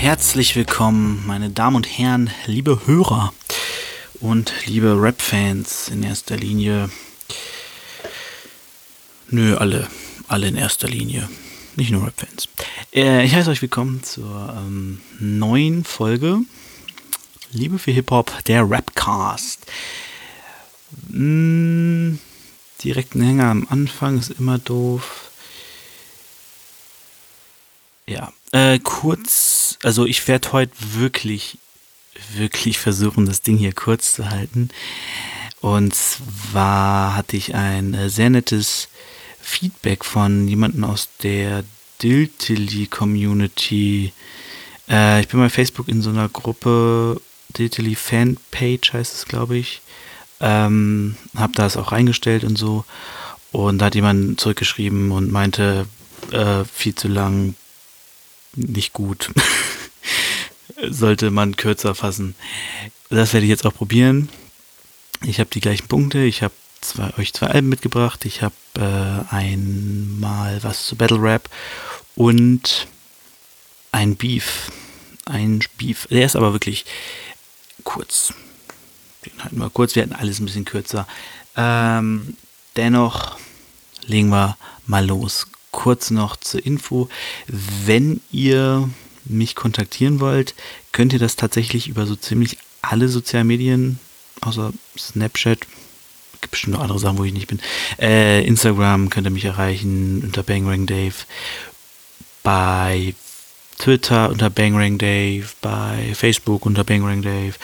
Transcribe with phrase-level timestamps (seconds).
[0.00, 3.34] herzlich willkommen, meine Damen und Herren, liebe Hörer
[4.20, 6.88] und liebe Rap-Fans in erster Linie.
[9.28, 9.88] Nö, alle,
[10.26, 11.28] alle in erster Linie,
[11.76, 12.48] nicht nur Rap-Fans.
[12.94, 16.38] Äh, ich heiße euch willkommen zur ähm, neuen Folge
[17.52, 19.66] Liebe für Hip-Hop, der Rapcast.
[21.08, 22.14] Mm,
[22.82, 25.30] direkt ein Hänger am Anfang ist immer doof.
[28.06, 31.58] Ja, äh, kurz, also ich werde heute wirklich,
[32.34, 34.70] wirklich versuchen, das Ding hier kurz zu halten.
[35.60, 38.88] Und zwar hatte ich ein äh, sehr nettes
[39.40, 41.64] Feedback von jemandem aus der
[42.02, 44.12] Diltily Community.
[44.88, 47.20] Äh, ich bin bei Facebook in so einer Gruppe,
[47.56, 49.82] Diltily Fanpage heißt es, glaube ich.
[50.40, 52.84] Ähm, hab das auch reingestellt und so.
[53.52, 55.86] Und da hat jemand zurückgeschrieben und meinte,
[56.30, 57.54] äh, viel zu lang,
[58.54, 59.30] nicht gut.
[60.88, 62.34] Sollte man kürzer fassen.
[63.10, 64.28] Das werde ich jetzt auch probieren.
[65.24, 66.20] Ich habe die gleichen Punkte.
[66.20, 68.24] Ich habe zwei, euch zwei Alben mitgebracht.
[68.24, 71.48] Ich habe äh, einmal was zu Battle Rap
[72.14, 72.86] und
[73.92, 74.70] ein Beef.
[75.26, 76.06] Ein Beef.
[76.08, 76.84] Der ist aber wirklich
[77.84, 78.32] kurz.
[79.26, 79.94] Den halten wir kurz.
[79.94, 81.06] Wir hatten alles ein bisschen kürzer.
[81.56, 82.36] Ähm,
[82.76, 83.38] dennoch
[84.06, 84.56] legen wir
[84.86, 87.08] mal los kurz noch zur Info.
[87.46, 88.88] Wenn ihr
[89.24, 90.54] mich kontaktieren wollt,
[90.92, 93.98] könnt ihr das tatsächlich über so ziemlich alle sozialen Medien,
[94.40, 95.60] außer Snapchat,
[96.40, 97.60] gibt bestimmt noch andere Sachen, wo ich nicht bin.
[97.98, 101.14] Äh, Instagram könnt ihr mich erreichen unter Bangrang Dave.
[102.42, 103.14] Bei
[103.78, 105.46] Twitter unter Bangrang Dave.
[105.60, 107.54] Bei Facebook unter Bangrang Dave.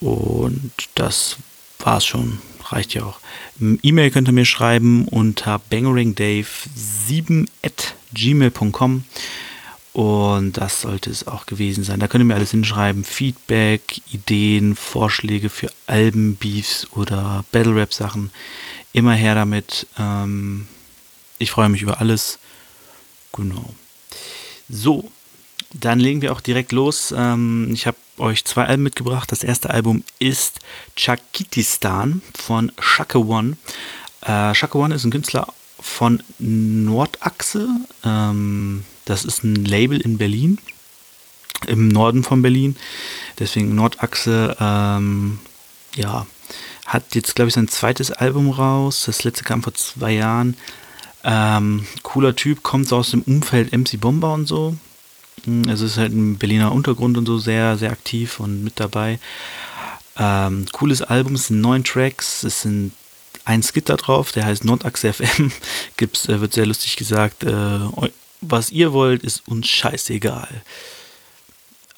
[0.00, 1.36] Und das
[1.78, 2.38] war's schon
[2.72, 3.20] reicht ja auch.
[3.60, 9.04] E-Mail könnt ihr mir schreiben unter bangeringdave7 at gmail.com
[9.94, 12.00] und das sollte es auch gewesen sein.
[12.00, 13.04] Da könnt ihr mir alles hinschreiben.
[13.04, 18.32] Feedback, Ideen, Vorschläge für Alben, Beefs oder Battle Rap Sachen.
[18.92, 19.86] Immer her damit.
[19.96, 20.66] Ähm,
[21.38, 22.40] ich freue mich über alles.
[23.32, 23.72] Genau.
[24.68, 25.10] So,
[25.72, 27.14] dann legen wir auch direkt los.
[27.16, 29.30] Ähm, ich habe euch zwei Alben mitgebracht.
[29.30, 30.60] Das erste Album ist
[30.96, 33.56] Chakitistan von Shaka One.
[34.22, 35.48] Äh, Shaka One ist ein Künstler
[35.80, 37.68] von Nordachse.
[38.04, 40.58] Ähm, das ist ein Label in Berlin,
[41.66, 42.76] im Norden von Berlin.
[43.38, 45.38] Deswegen Nordachse, ähm,
[45.94, 46.26] ja,
[46.86, 49.04] hat jetzt, glaube ich, sein zweites Album raus.
[49.06, 50.56] Das letzte kam vor zwei Jahren.
[51.22, 54.76] Ähm, cooler Typ, kommt so aus dem Umfeld MC Bomber und so.
[55.44, 59.18] Hm, es ist halt ein Berliner Untergrund und so sehr, sehr aktiv und mit dabei.
[60.16, 62.92] Ähm, cooles Album, es sind neun Tracks, es sind
[63.44, 65.52] ein Skit da drauf, der heißt Nordachse FM.
[65.96, 67.78] Gibt's, äh, wird sehr lustig gesagt, äh,
[68.40, 70.62] was ihr wollt, ist uns scheißegal.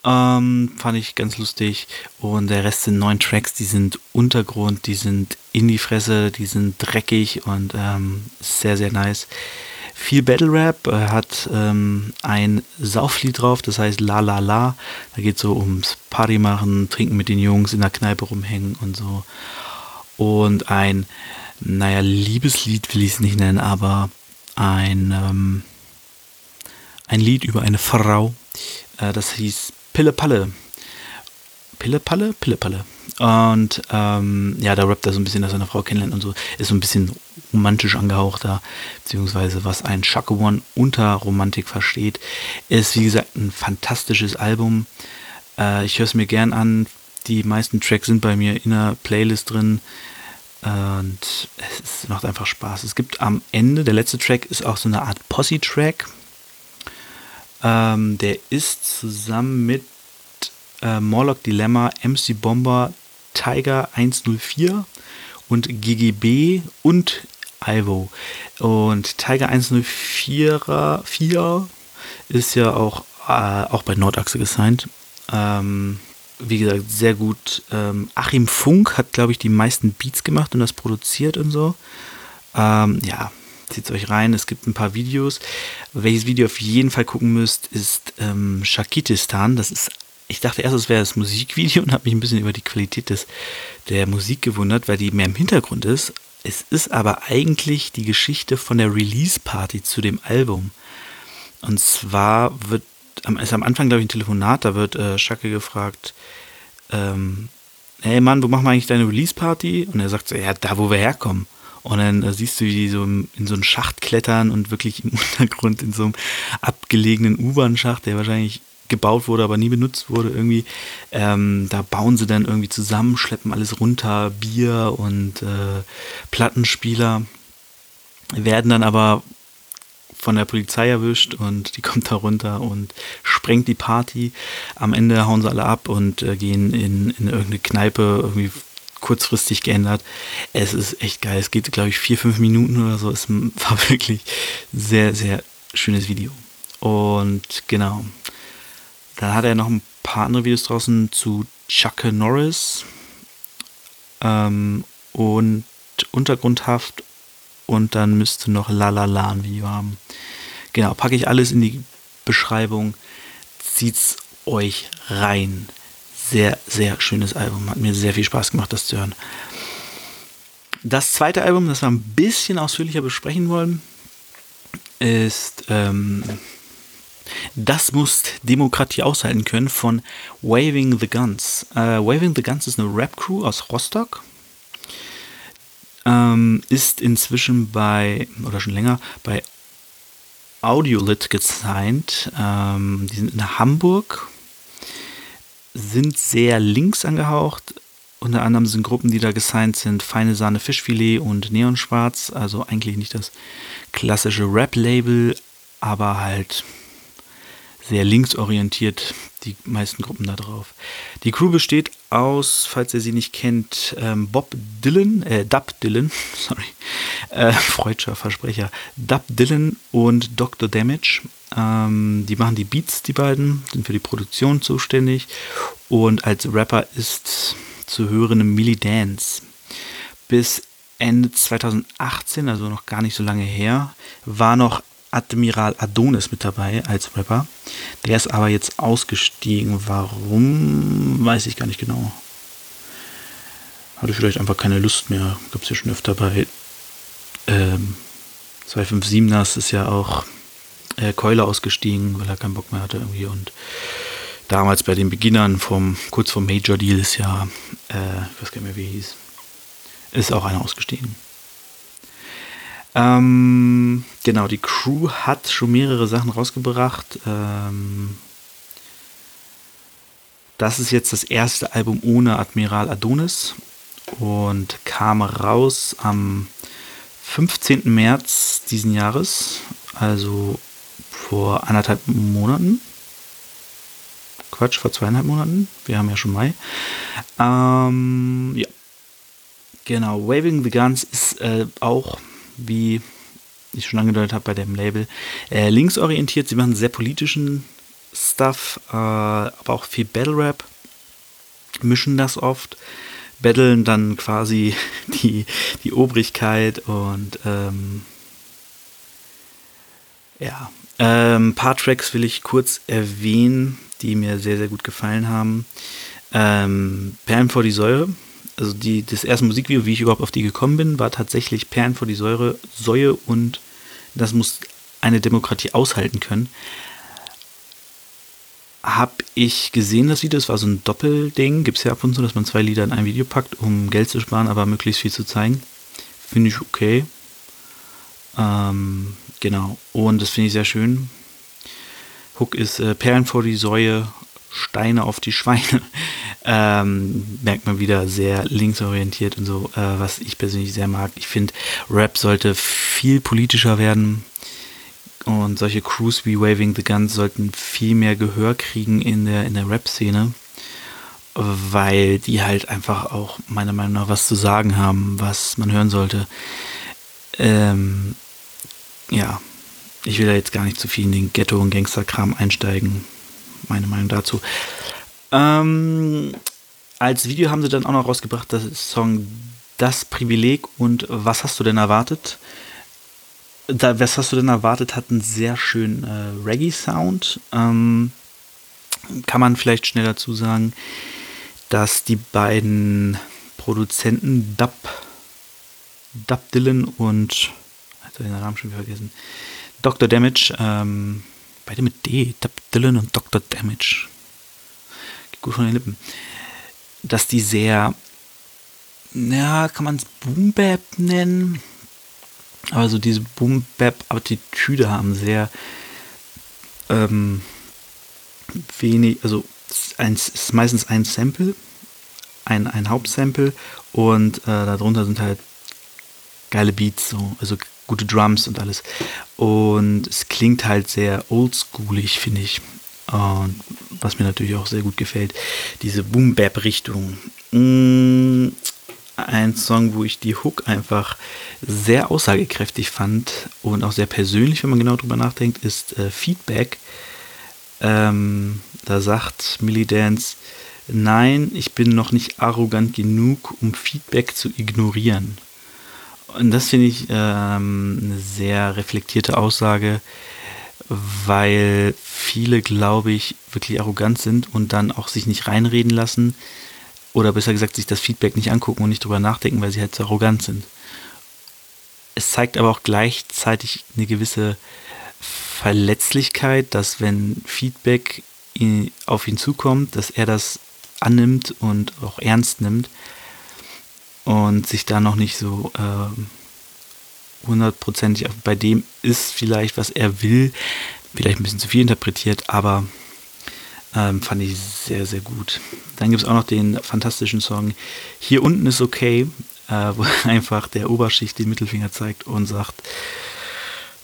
[0.05, 1.89] Ähm, fand ich ganz lustig.
[2.21, 6.47] Und der Rest sind neun Tracks, die sind Untergrund, die sind in die Fresse, die
[6.47, 9.27] sind dreckig und ähm, sehr, sehr nice
[9.97, 10.87] viel Battle Rap.
[10.87, 14.77] Er hat ähm, ein Sauflied drauf, das heißt La La La.
[15.17, 18.77] Da geht es so ums Party machen, trinken mit den Jungs, in der Kneipe rumhängen
[18.83, 19.25] und so.
[20.17, 21.07] Und ein,
[21.61, 24.11] naja, Liebeslied will ich es nicht nennen, aber
[24.55, 25.63] ein, ähm,
[27.09, 28.35] ein Lied über eine Frau.
[28.99, 30.53] Äh, das hieß Pille Palle.
[31.79, 32.35] Pille Palle?
[32.35, 32.85] Pille Palle.
[33.19, 36.21] Und ähm, ja, da rappt er so ein bisschen, dass er eine Frau kennenlernt und
[36.21, 36.35] so.
[36.59, 37.13] Ist so ein bisschen
[37.53, 38.63] romantisch angehauchter,
[39.03, 42.21] beziehungsweise was ein Shaka One unter Romantik versteht.
[42.69, 44.87] Ist, wie gesagt, ein fantastisches Album.
[45.59, 46.87] Äh, ich höre es mir gern an.
[47.27, 49.81] Die meisten Tracks sind bei mir in der Playlist drin.
[50.63, 51.49] Und
[51.83, 52.85] es macht einfach Spaß.
[52.85, 56.09] Es gibt am Ende, der letzte Track ist auch so eine Art Posse-Track.
[57.63, 59.85] Ähm, der ist zusammen mit
[60.83, 62.93] äh, Morlock Dilemma, MC Bomber,
[63.35, 64.85] Tiger 104
[65.49, 67.27] und GGB und
[67.65, 68.11] Ivo.
[68.59, 71.69] Und Tiger 104 4
[72.29, 74.89] ist ja auch, äh, auch bei Nordachse gesigned.
[75.33, 75.99] Ähm,
[76.39, 77.63] wie gesagt, sehr gut.
[77.73, 81.75] Ähm, Achim Funk hat, glaube ich, die meisten Beats gemacht und das produziert und so.
[82.55, 83.33] Ähm, ja,
[83.69, 84.35] zieht euch rein.
[84.35, 85.41] Es gibt ein paar Videos.
[85.93, 89.57] Welches Video auf jeden Fall gucken müsst, ist ähm, Shakitistan.
[89.57, 89.91] Das ist
[90.29, 93.11] ich dachte erst, es wäre das Musikvideo und habe mich ein bisschen über die Qualität
[93.11, 93.27] des,
[93.89, 96.13] der Musik gewundert, weil die mehr im Hintergrund ist.
[96.43, 100.71] Es ist aber eigentlich die Geschichte von der Release-Party zu dem Album.
[101.63, 102.83] Und zwar wird,
[103.41, 106.15] ist am Anfang, glaube ich, ein Telefonat, da wird äh, Schacke gefragt,
[106.91, 107.49] ähm,
[108.03, 109.89] hey Mann, wo machen wir eigentlich deine Release-Party?
[109.93, 111.47] Und er sagt so, ja, da, wo wir herkommen.
[111.83, 115.05] Und dann äh, siehst du, wie die so in so einen Schacht klettern und wirklich
[115.05, 116.15] im Untergrund in so einem
[116.61, 120.65] abgelegenen U-Bahn-Schacht, der wahrscheinlich gebaut wurde, aber nie benutzt wurde irgendwie.
[121.13, 125.83] Ähm, da bauen sie dann irgendwie zusammen, schleppen alles runter, Bier und äh,
[126.31, 127.23] Plattenspieler,
[128.35, 129.23] werden dann aber
[130.17, 134.33] von der Polizei erwischt und die kommt da runter und sprengt die Party.
[134.75, 138.51] Am Ende hauen sie alle ab und äh, gehen in, in irgendeine Kneipe, irgendwie
[139.01, 140.03] kurzfristig geändert.
[140.53, 141.39] Es ist echt geil.
[141.39, 143.11] Es geht, glaube ich, vier, fünf Minuten oder so.
[143.11, 144.23] Es war wirklich
[144.73, 145.43] sehr, sehr
[145.75, 146.31] schönes Video.
[146.81, 148.05] Und genau.
[149.17, 152.85] Dann hat er noch ein paar andere Videos draußen zu Chuck Norris
[154.21, 155.65] ähm, und
[156.13, 157.03] Untergrundhaft
[157.67, 159.97] und dann müsste noch Lalala ein Video haben.
[160.73, 161.83] Genau, packe ich alles in die
[162.25, 162.95] Beschreibung.
[163.59, 165.69] Zieht's euch rein.
[166.31, 167.71] Sehr, sehr schönes Album.
[167.71, 169.15] Hat mir sehr viel Spaß gemacht, das zu hören.
[170.83, 173.81] Das zweite Album, das wir ein bisschen ausführlicher besprechen wollen,
[174.99, 176.23] ist ähm,
[177.55, 180.03] Das muss Demokratie aushalten können von
[180.43, 181.67] Waving the Guns.
[181.75, 184.23] Äh, Waving the Guns ist eine Rap-Crew aus Rostock.
[186.05, 189.43] Ähm, ist inzwischen bei, oder schon länger, bei
[190.61, 192.31] Audiolit gesigned.
[192.39, 194.29] Ähm, die sind in Hamburg,
[195.75, 197.75] sind sehr links angehaucht.
[198.19, 202.31] Unter anderem sind Gruppen, die da gesigned sind, Feine Sahne Fischfilet und Neonschwarz.
[202.31, 203.31] Also eigentlich nicht das
[203.93, 205.37] klassische Rap-Label,
[205.81, 206.65] aber halt
[207.89, 210.75] sehr linksorientiert, die meisten Gruppen da drauf.
[211.23, 214.55] Die Crew besteht aus, falls ihr sie nicht kennt, ähm, Bob
[214.85, 216.65] Dylan, äh, Dub Dylan, sorry,
[217.31, 220.69] äh, freudscher Versprecher, Dub Dylan und Dr.
[220.69, 221.23] Damage.
[221.57, 225.29] Ähm, die machen die Beats, die beiden, sind für die Produktion zuständig
[225.89, 227.55] und als Rapper ist
[227.87, 229.43] zu hören Millie Dance.
[230.29, 230.63] Bis
[230.99, 233.95] Ende 2018, also noch gar nicht so lange her,
[234.25, 237.47] war noch Admiral Adonis mit dabei als Rapper.
[238.07, 239.81] Der ist aber jetzt ausgestiegen.
[239.87, 242.13] Warum, weiß ich gar nicht genau.
[243.97, 245.39] Hatte vielleicht einfach keine Lust mehr.
[245.53, 246.47] Gab es ja schon öfter bei
[247.47, 247.95] ähm,
[248.69, 250.25] 257ers ist ja auch
[250.97, 253.27] äh, Keule ausgestiegen, weil er keinen Bock mehr hatte irgendwie.
[253.27, 253.53] Und
[254.49, 257.49] damals bei den Beginnern vom, kurz vor Major Deal ist ja,
[257.89, 259.15] äh, ich weiß gar nicht mehr wie er hieß,
[260.13, 261.15] ist auch einer ausgestiegen.
[262.97, 267.19] Ähm, genau, die Crew hat schon mehrere Sachen rausgebracht.
[267.27, 268.17] Ähm,
[270.57, 273.55] das ist jetzt das erste Album ohne Admiral Adonis
[274.19, 276.47] und kam raus am
[277.25, 277.83] 15.
[277.85, 279.61] März diesen Jahres,
[279.95, 280.59] also
[281.11, 282.81] vor anderthalb Monaten.
[284.51, 285.69] Quatsch, vor zweieinhalb Monaten.
[285.85, 286.55] Wir haben ja schon Mai.
[287.39, 288.69] Ähm, ja.
[289.85, 292.19] Genau, Waving the Guns ist äh, auch
[292.57, 293.01] wie
[293.73, 295.07] ich schon angedeutet habe bei dem Label,
[295.51, 296.49] äh, linksorientiert.
[296.49, 297.65] Sie machen sehr politischen
[298.13, 300.65] Stuff, äh, aber auch viel Battle Rap.
[301.83, 302.77] Mischen das oft,
[303.41, 304.75] battlen dann quasi
[305.09, 305.45] die,
[305.85, 308.03] die Obrigkeit und ähm,
[310.39, 310.71] ja.
[310.99, 315.67] Ein ähm, paar Tracks will ich kurz erwähnen, die mir sehr, sehr gut gefallen haben.
[316.33, 318.09] Ähm, Perlen vor die Säure
[318.57, 321.95] also die, das erste Musikvideo, wie ich überhaupt auf die gekommen bin, war tatsächlich Perlen
[321.95, 323.61] vor die Säure, Säue und
[324.15, 324.61] das muss
[325.01, 326.49] eine Demokratie aushalten können.
[328.83, 332.15] Habe ich gesehen, das Video, das war so ein Doppelding, gibt es ja ab und
[332.15, 335.03] zu, dass man zwei Lieder in ein Video packt, um Geld zu sparen, aber möglichst
[335.03, 335.63] viel zu zeigen.
[336.27, 337.05] Finde ich okay.
[338.39, 341.11] Ähm, genau, und das finde ich sehr schön.
[342.39, 344.07] Hook ist äh, Perlen vor die Säue,
[344.57, 345.83] Steine auf die Schweine.
[346.49, 351.11] Ähm, merkt man wieder sehr linksorientiert und so, äh, was ich persönlich sehr mag.
[351.17, 351.53] Ich finde,
[351.91, 354.25] Rap sollte viel politischer werden
[355.27, 359.55] und solche Crews wie Waving the Guns sollten viel mehr Gehör kriegen in der, in
[359.55, 360.33] der Rap-Szene,
[361.35, 365.91] weil die halt einfach auch meiner Meinung nach was zu sagen haben, was man hören
[365.91, 366.29] sollte.
[367.41, 368.15] Ähm,
[369.11, 369.41] ja,
[370.05, 373.05] ich will da jetzt gar nicht zu viel in den Ghetto- und Gangsterkram einsteigen.
[373.69, 374.41] Meine Meinung dazu.
[375.33, 376.35] Ähm,
[376.99, 379.27] als Video haben sie dann auch noch rausgebracht, das Song
[379.77, 382.39] Das Privileg und Was hast du denn erwartet?
[383.67, 387.41] Da, was hast du denn erwartet, hat einen sehr schönen äh, Reggae-Sound.
[387.53, 388.13] Ähm,
[389.27, 390.73] kann man vielleicht schnell dazu sagen,
[391.69, 393.19] dass die beiden
[393.57, 394.73] Produzenten Dub,
[396.27, 397.51] Dub Dylan und,
[398.05, 399.11] jetzt den Namen schon vergessen,
[399.83, 400.09] Dr.
[400.09, 401.23] Damage, ähm,
[401.67, 403.43] beide mit D, Dub Dylan und Dr.
[403.51, 404.09] Damage
[405.47, 405.97] gut von den Lippen,
[407.05, 407.95] dass die sehr,
[409.15, 411.63] ja, kann man es Boom Bap nennen,
[412.73, 415.49] aber so diese Boom Bap Attitüde haben, sehr,
[416.89, 417.43] ähm,
[418.81, 421.55] wenig, also es ist meistens ein Sample,
[422.45, 423.53] ein, ein Hauptsample
[423.93, 425.39] und äh, darunter sind halt
[426.51, 428.83] geile Beats, so, also gute Drums und alles.
[429.37, 432.61] Und es klingt halt sehr oldschoolig, finde ich.
[433.13, 433.61] Und
[434.01, 435.35] was mir natürlich auch sehr gut gefällt,
[435.83, 437.17] diese Boom-Bap-Richtung.
[437.53, 438.49] Mm,
[439.17, 441.17] ein Song, wo ich die Hook einfach
[441.67, 446.79] sehr aussagekräftig fand und auch sehr persönlich, wenn man genau drüber nachdenkt, ist äh, Feedback.
[447.81, 450.37] Ähm, da sagt Millie Dance,
[450.89, 455.39] nein, ich bin noch nicht arrogant genug, um Feedback zu ignorieren.
[456.39, 460.01] Und das finde ich ähm, eine sehr reflektierte Aussage,
[460.89, 466.35] weil viele, glaube ich, wirklich arrogant sind und dann auch sich nicht reinreden lassen
[467.13, 469.95] oder besser gesagt sich das Feedback nicht angucken und nicht drüber nachdenken, weil sie halt
[469.95, 470.65] so arrogant sind.
[472.15, 474.57] Es zeigt aber auch gleichzeitig eine gewisse
[475.21, 478.23] Verletzlichkeit, dass wenn Feedback
[479.07, 480.59] auf ihn zukommt, dass er das
[481.01, 482.89] annimmt und auch ernst nimmt
[484.27, 490.53] und sich da noch nicht so äh, hundertprozentig bei dem ist vielleicht, was er will,
[491.15, 492.85] vielleicht ein bisschen zu viel interpretiert, aber
[493.95, 495.61] ähm, fand ich sehr, sehr gut.
[495.97, 497.73] Dann gibt es auch noch den fantastischen Song
[498.19, 499.29] Hier unten ist okay,
[499.69, 502.75] äh, wo einfach der Oberschicht den Mittelfinger zeigt und sagt,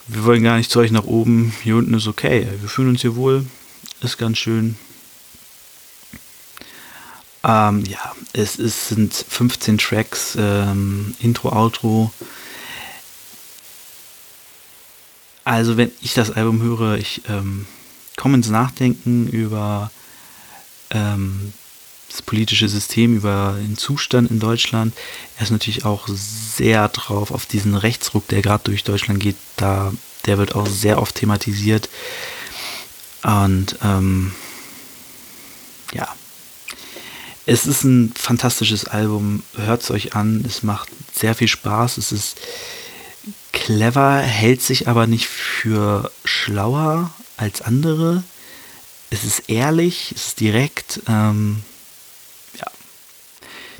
[0.07, 3.01] wir wollen gar nicht zu euch nach oben, hier unten ist okay, wir fühlen uns
[3.01, 3.45] hier wohl,
[4.01, 4.77] ist ganz schön.
[7.43, 12.11] Ähm, ja, es, es sind 15 Tracks, ähm, Intro, Outro.
[15.43, 17.65] Also wenn ich das Album höre, ich ähm,
[18.15, 19.91] komme ins Nachdenken über
[20.91, 21.51] ähm,
[22.09, 24.93] das politische System, über den Zustand in Deutschland.
[25.37, 29.35] Er ist natürlich auch sehr drauf auf diesen Rechtsruck, der gerade durch Deutschland geht.
[29.57, 29.91] Da,
[30.25, 31.89] der wird auch sehr oft thematisiert.
[33.23, 34.33] Und ähm,
[35.93, 36.07] ja,
[37.45, 39.43] es ist ein fantastisches Album.
[39.55, 40.43] Hört es euch an.
[40.47, 41.97] Es macht sehr viel Spaß.
[41.97, 42.37] Es ist
[43.51, 48.23] clever, hält sich aber nicht für schlauer als andere.
[49.09, 51.01] Es ist ehrlich, es ist direkt.
[51.07, 51.63] Ähm.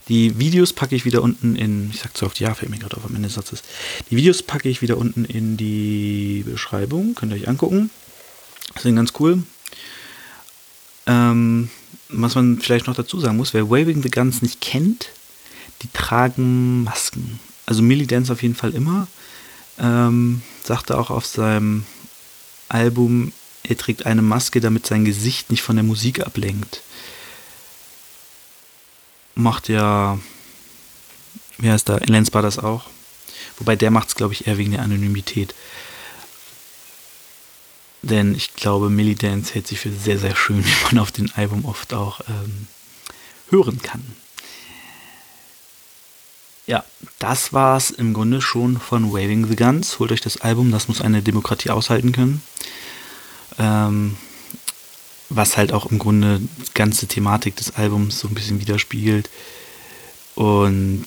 [0.09, 2.97] Die Videos packe ich wieder unten in, ich sag zu oft ja, fällt mir gerade
[2.97, 3.63] auf am Ende des Satzes.
[4.11, 7.89] Die Videos packe ich wieder unten in die Beschreibung, könnt ihr euch angucken.
[8.81, 9.43] sind ganz cool.
[11.05, 11.69] Ähm,
[12.21, 15.09] was man vielleicht noch dazu sagen muss, wer Waving the Guns nicht kennt,
[15.81, 17.39] die tragen Masken.
[17.65, 19.07] Also Millie Dance auf jeden Fall immer.
[19.79, 21.85] Ähm, sagte auch auf seinem
[22.69, 23.31] Album,
[23.63, 26.81] er trägt eine Maske, damit sein Gesicht nicht von der Musik ablenkt.
[29.35, 30.19] Macht ja,
[31.57, 32.85] wie heißt da, Lance das auch.
[33.57, 35.55] Wobei der macht es, glaube ich, eher wegen der Anonymität.
[38.03, 41.31] Denn ich glaube, Millie Dance hält sich für sehr, sehr schön, wie man auf dem
[41.35, 42.67] Album oft auch ähm,
[43.49, 44.03] hören kann.
[46.67, 46.85] Ja,
[47.19, 49.99] das war es im Grunde schon von Waving the Guns.
[49.99, 52.41] Holt euch das Album, das muss eine Demokratie aushalten können.
[53.57, 54.17] Ähm,
[55.29, 59.29] was halt auch im Grunde die ganze Thematik des Albums so ein bisschen widerspiegelt.
[60.35, 61.05] Und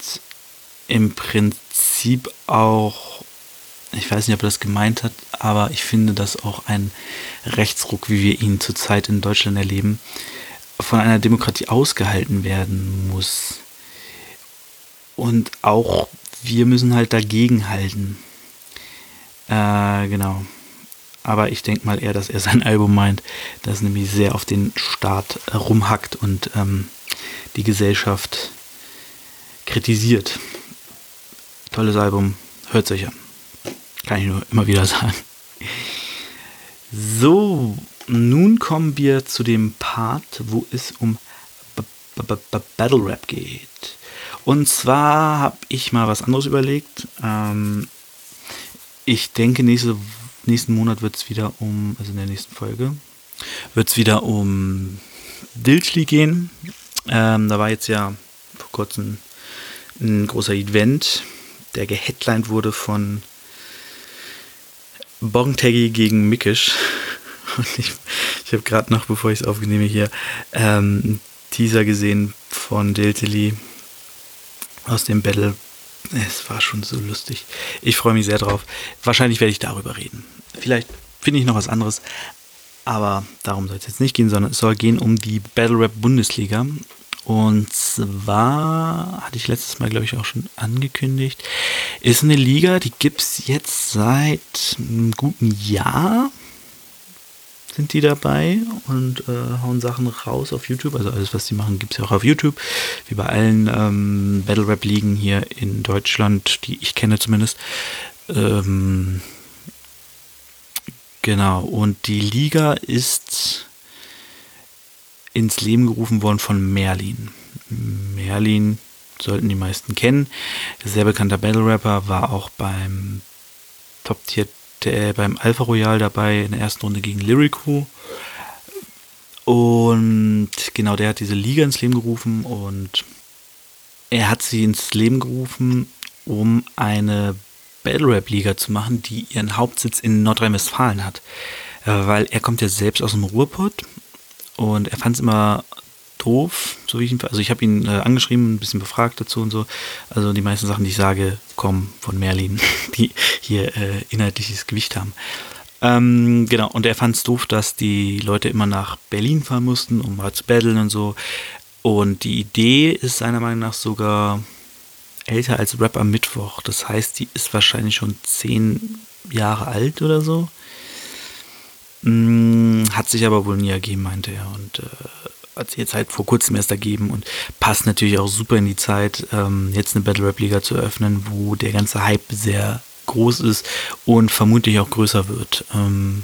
[0.89, 3.25] im Prinzip auch
[3.97, 6.91] ich weiß nicht, ob er das gemeint hat, aber ich finde, dass auch ein
[7.45, 9.99] Rechtsruck, wie wir ihn zurzeit in Deutschland erleben,
[10.79, 13.61] von einer Demokratie ausgehalten werden muss.
[15.17, 16.09] Und auch
[16.43, 18.19] wir müssen halt dagegen halten.
[19.49, 20.45] Äh, genau.
[21.23, 23.23] Aber ich denke mal eher, dass er sein Album meint,
[23.63, 26.89] das nämlich sehr auf den Staat rumhackt und ähm,
[27.57, 28.51] die Gesellschaft
[29.65, 30.39] kritisiert.
[31.73, 32.35] Tolles Album,
[32.71, 33.26] hört es euch an.
[34.07, 35.15] Kann ich nur immer wieder sagen.
[36.93, 41.19] So, nun kommen wir zu dem Part, wo es um
[41.75, 41.83] B
[42.23, 43.97] -B -B Battle Rap geht.
[44.45, 47.09] Und zwar habe ich mal was anderes überlegt.
[47.23, 47.89] Ähm,
[49.05, 49.97] ich denke, nächste,
[50.45, 52.95] nächsten Monat wird es wieder um, also in der nächsten Folge,
[53.75, 54.99] wird es wieder um
[55.55, 56.51] Dilchli gehen.
[57.09, 58.15] Ähm, da war jetzt ja
[58.57, 59.19] vor kurzem
[60.01, 61.25] ein großer Event,
[61.75, 63.23] der geheadlined wurde von
[65.21, 66.73] Bongtaggy gegen Mickisch.
[67.57, 67.93] Und ich,
[68.45, 70.11] ich habe gerade noch, bevor ich es aufnehme, hier
[70.53, 71.21] ähm,
[71.51, 73.55] Teaser gesehen von Diltily
[74.87, 75.55] aus dem Battle.
[76.13, 77.45] Es war schon so lustig.
[77.83, 78.65] Ich freue mich sehr drauf.
[79.03, 80.25] Wahrscheinlich werde ich darüber reden.
[80.59, 80.89] Vielleicht
[81.21, 82.03] finde ich noch was anderes.
[82.85, 85.93] Aber darum soll es jetzt nicht gehen, sondern es soll gehen um die Battle Rap
[85.97, 86.65] Bundesliga.
[87.25, 91.43] Und zwar, hatte ich letztes Mal, glaube ich, auch schon angekündigt,
[92.07, 96.31] ist eine Liga, die gibt es jetzt seit einem guten Jahr.
[97.75, 100.95] sind die dabei und äh, hauen Sachen raus auf YouTube.
[100.95, 102.61] Also alles, was die machen, gibt es ja auch auf YouTube.
[103.09, 107.59] Wie bei allen ähm, Battle Rap Ligen hier in Deutschland, die ich kenne zumindest.
[108.29, 109.21] Ähm,
[111.23, 113.67] genau, und die Liga ist
[115.33, 117.31] ins Leben gerufen worden von Merlin.
[117.69, 118.79] Merlin
[119.21, 120.27] sollten die meisten kennen.
[120.85, 123.23] Sehr bekannter Battle Rapper, war auch beim
[124.05, 124.47] Top Tier,
[124.85, 127.87] der, beim Alpha Royal dabei in der ersten Runde gegen Lyrico.
[129.45, 133.05] Und genau, der hat diese Liga ins Leben gerufen und
[134.11, 135.89] er hat sie ins Leben gerufen,
[136.25, 137.37] um eine
[137.85, 141.23] Battle Rap Liga zu machen, die ihren Hauptsitz in Nordrhein-Westfalen hat.
[141.85, 143.83] Äh, weil er kommt ja selbst aus dem Ruhrpott
[144.57, 145.65] und er fand es immer
[146.19, 149.41] doof, so wie ich ihn, also ich habe ihn äh, angeschrieben, ein bisschen befragt dazu
[149.41, 149.67] und so.
[150.11, 152.61] Also die meisten Sachen, die ich sage, kommen von Merlin,
[152.97, 155.13] die hier äh, inhaltliches Gewicht haben.
[155.83, 160.01] Ähm, genau, und er fand es doof, dass die Leute immer nach Berlin fahren mussten,
[160.01, 161.15] um mal zu battlen und so.
[161.83, 164.43] Und die Idee ist seiner Meinung nach sogar
[165.27, 166.63] älter als Rap am Mittwoch.
[166.63, 168.99] Das heißt, die ist wahrscheinlich schon zehn
[169.31, 170.49] Jahre alt oder so.
[172.03, 174.47] Hm, hat sich aber wohl nie ergeben, meinte er.
[174.55, 174.83] Und äh,
[175.57, 177.25] hat sich jetzt halt vor kurzem erst ergeben und
[177.59, 181.27] passt natürlich auch super in die Zeit, ähm, jetzt eine Battle Rap Liga zu eröffnen,
[181.31, 183.67] wo der ganze Hype sehr groß ist
[184.05, 185.65] und vermutlich auch größer wird.
[185.75, 186.23] Ähm,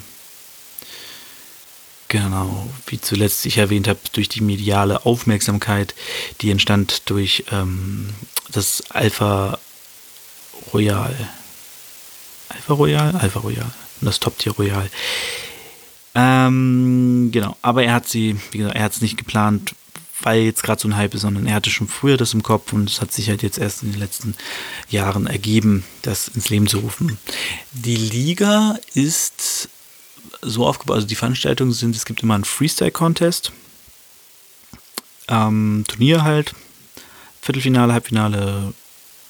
[2.08, 5.94] genau, wie zuletzt ich erwähnt habe, durch die mediale Aufmerksamkeit,
[6.40, 8.10] die entstand durch ähm,
[8.50, 9.58] das Alpha
[10.74, 11.14] Royal.
[12.48, 13.16] Alpha Royal?
[13.16, 13.72] Alpha Royal.
[14.02, 14.90] Das Top Tier Royal.
[16.14, 19.74] Ähm, genau, aber er hat sie, wie gesagt, er hat es nicht geplant,
[20.22, 22.72] weil jetzt gerade so ein Hype ist, sondern er hatte schon früher das im Kopf
[22.72, 24.34] und es hat sich halt jetzt erst in den letzten
[24.88, 27.18] Jahren ergeben, das ins Leben zu rufen.
[27.72, 29.68] Die Liga ist
[30.42, 33.52] so aufgebaut, also die Veranstaltungen sind, es gibt immer einen Freestyle-Contest,
[35.28, 36.54] ähm, Turnier halt,
[37.40, 38.74] Viertelfinale, Halbfinale,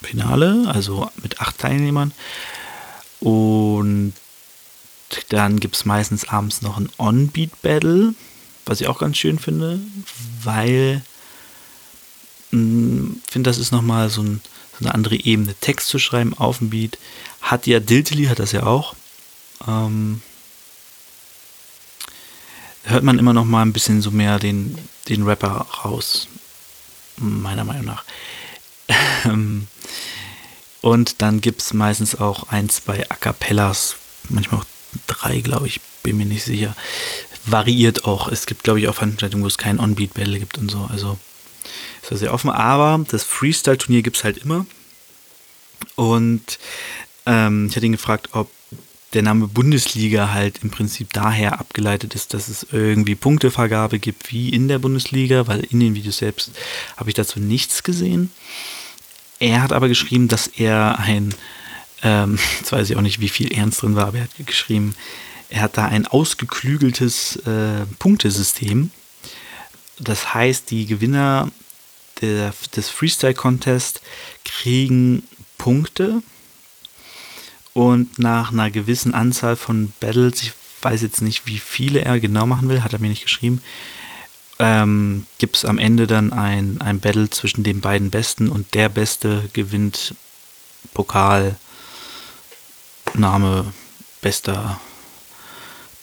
[0.03, 2.13] Finale, also mit acht Teilnehmern.
[3.21, 4.15] Und
[5.29, 8.15] dann gibt es meistens abends noch ein On-Beat-Battle,
[8.67, 9.81] was ich auch ganz schön finde,
[10.43, 11.03] weil
[12.51, 14.41] ich mm, finde, das ist nochmal so, ein,
[14.79, 15.55] so eine andere Ebene.
[15.61, 16.99] Text zu schreiben auf dem Beat.
[17.41, 18.95] Hat ja Diltily, hat das ja auch.
[19.67, 20.23] Ähm,
[22.85, 24.77] hört man immer noch mal ein bisschen so mehr den,
[25.09, 26.29] den Rapper raus.
[27.17, 28.05] Meiner Meinung nach.
[29.25, 29.69] Ähm,
[30.81, 33.95] und dann gibt es meistens auch ein, zwei A Cappellas,
[34.29, 34.67] manchmal auch
[35.07, 36.75] drei, glaube ich, bin mir nicht sicher.
[37.45, 38.29] Variiert auch.
[38.29, 40.89] Es gibt, glaube ich, auch Veranstaltungen, wo es kein On-Beat-Battle gibt und so.
[40.91, 41.19] Also
[42.03, 42.51] ist das sehr offen.
[42.51, 44.67] Aber das Freestyle-Turnier gibt es halt immer.
[45.97, 46.59] Und
[47.27, 48.51] ähm, ich hatte ihn gefragt, ob
[49.13, 54.49] der Name Bundesliga halt im Prinzip daher abgeleitet ist, dass es irgendwie Punktevergabe gibt wie
[54.49, 56.53] in der Bundesliga, weil in den Videos selbst
[56.97, 58.31] habe ich dazu nichts gesehen.
[59.39, 61.35] Er hat aber geschrieben, dass er ein
[62.03, 64.95] ähm, jetzt weiß ich auch nicht, wie viel Ernst drin war, aber er hat geschrieben,
[65.51, 68.91] er hat da ein ausgeklügeltes äh, Punktesystem.
[69.99, 71.51] Das heißt, die Gewinner
[72.21, 74.01] der, des Freestyle-Contest
[74.45, 75.23] kriegen
[75.59, 76.23] Punkte
[77.75, 82.47] und nach einer gewissen Anzahl von Battles, ich weiß jetzt nicht, wie viele er genau
[82.47, 83.63] machen will, hat er mir nicht geschrieben,
[84.59, 88.89] ähm, gibt es am Ende dann ein, ein Battle zwischen den beiden Besten und der
[88.89, 90.15] Beste gewinnt
[90.95, 91.57] Pokal,
[93.15, 93.73] Name
[94.21, 94.81] bester,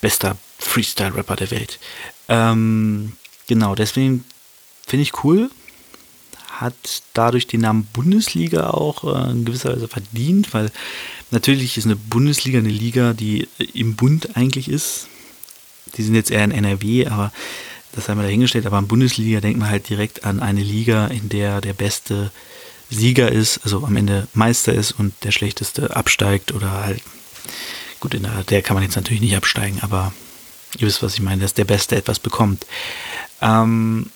[0.01, 1.79] bester Freestyle-Rapper der Welt.
[2.27, 3.13] Ähm,
[3.47, 4.25] genau, deswegen
[4.85, 5.49] finde ich cool.
[6.47, 10.71] Hat dadurch den Namen Bundesliga auch äh, in gewisser Weise verdient, weil
[11.31, 15.07] natürlich ist eine Bundesliga eine Liga, die im Bund eigentlich ist.
[15.95, 17.31] Die sind jetzt eher in NRW, aber
[17.93, 18.65] das haben wir dahingestellt.
[18.65, 22.31] Aber an Bundesliga denkt man halt direkt an eine Liga, in der der beste
[22.89, 27.01] Sieger ist, also am Ende Meister ist und der schlechteste absteigt oder halt,
[27.99, 30.11] gut, in der, der kann man jetzt natürlich nicht absteigen, aber
[30.77, 32.65] ihr wisst, was ich meine, dass der Beste etwas bekommt.
[33.41, 34.09] Ähm,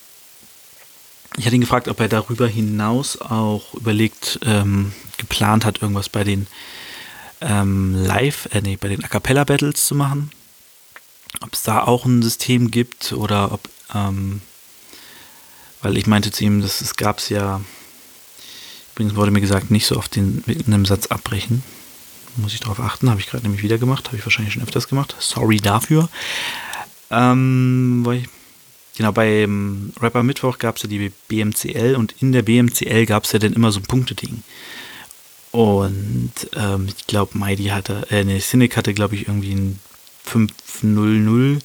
[1.37, 6.23] ich hatte ihn gefragt, ob er darüber hinaus auch überlegt, ähm, geplant hat, irgendwas bei
[6.23, 6.47] den
[7.41, 10.31] ähm, Live, äh, nee, bei den A Cappella Battles zu machen.
[11.41, 14.41] Ob es da auch ein System gibt oder ob, ähm,
[15.81, 17.61] weil ich meinte zu ihm, dass es gab es ja
[18.93, 21.63] Übrigens wurde mir gesagt, nicht so oft den, mit einem Satz abbrechen.
[22.37, 24.87] Muss ich darauf achten, habe ich gerade nämlich wieder gemacht, habe ich wahrscheinlich schon öfters
[24.87, 25.15] gemacht.
[25.19, 26.09] Sorry dafür.
[27.11, 28.27] Ähm, ich,
[28.97, 33.31] genau, beim Rapper Mittwoch gab es ja die BMCL und in der BMCL gab es
[33.31, 34.43] ja dann immer so ein Punkteding.
[35.51, 39.79] Und ähm, ich glaube, Mighty hatte, äh, ne, Cynic hatte, glaube ich, irgendwie ein
[40.27, 41.59] 5-0-0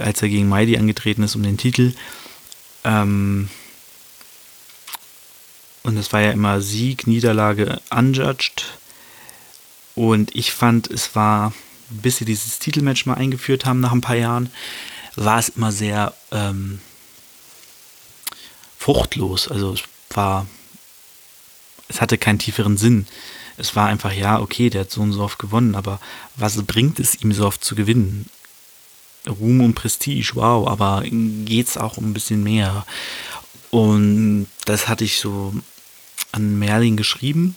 [0.00, 1.94] als er gegen Mighty angetreten ist um den Titel.
[2.84, 3.48] Ähm,
[5.84, 8.64] und es war ja immer Sieg, Niederlage, unjudged.
[9.94, 11.52] Und ich fand, es war,
[11.90, 14.50] bis sie dieses Titelmatch mal eingeführt haben nach ein paar Jahren,
[15.14, 16.80] war es immer sehr ähm,
[18.78, 19.46] fruchtlos.
[19.48, 20.46] Also es war,
[21.88, 23.06] es hatte keinen tieferen Sinn.
[23.58, 26.00] Es war einfach, ja, okay, der hat so und so oft gewonnen, aber
[26.34, 28.28] was bringt es ihm so oft zu gewinnen?
[29.28, 32.84] Ruhm und Prestige, wow, aber geht es auch um ein bisschen mehr.
[33.70, 35.54] Und das hatte ich so
[36.34, 37.54] an Merlin geschrieben,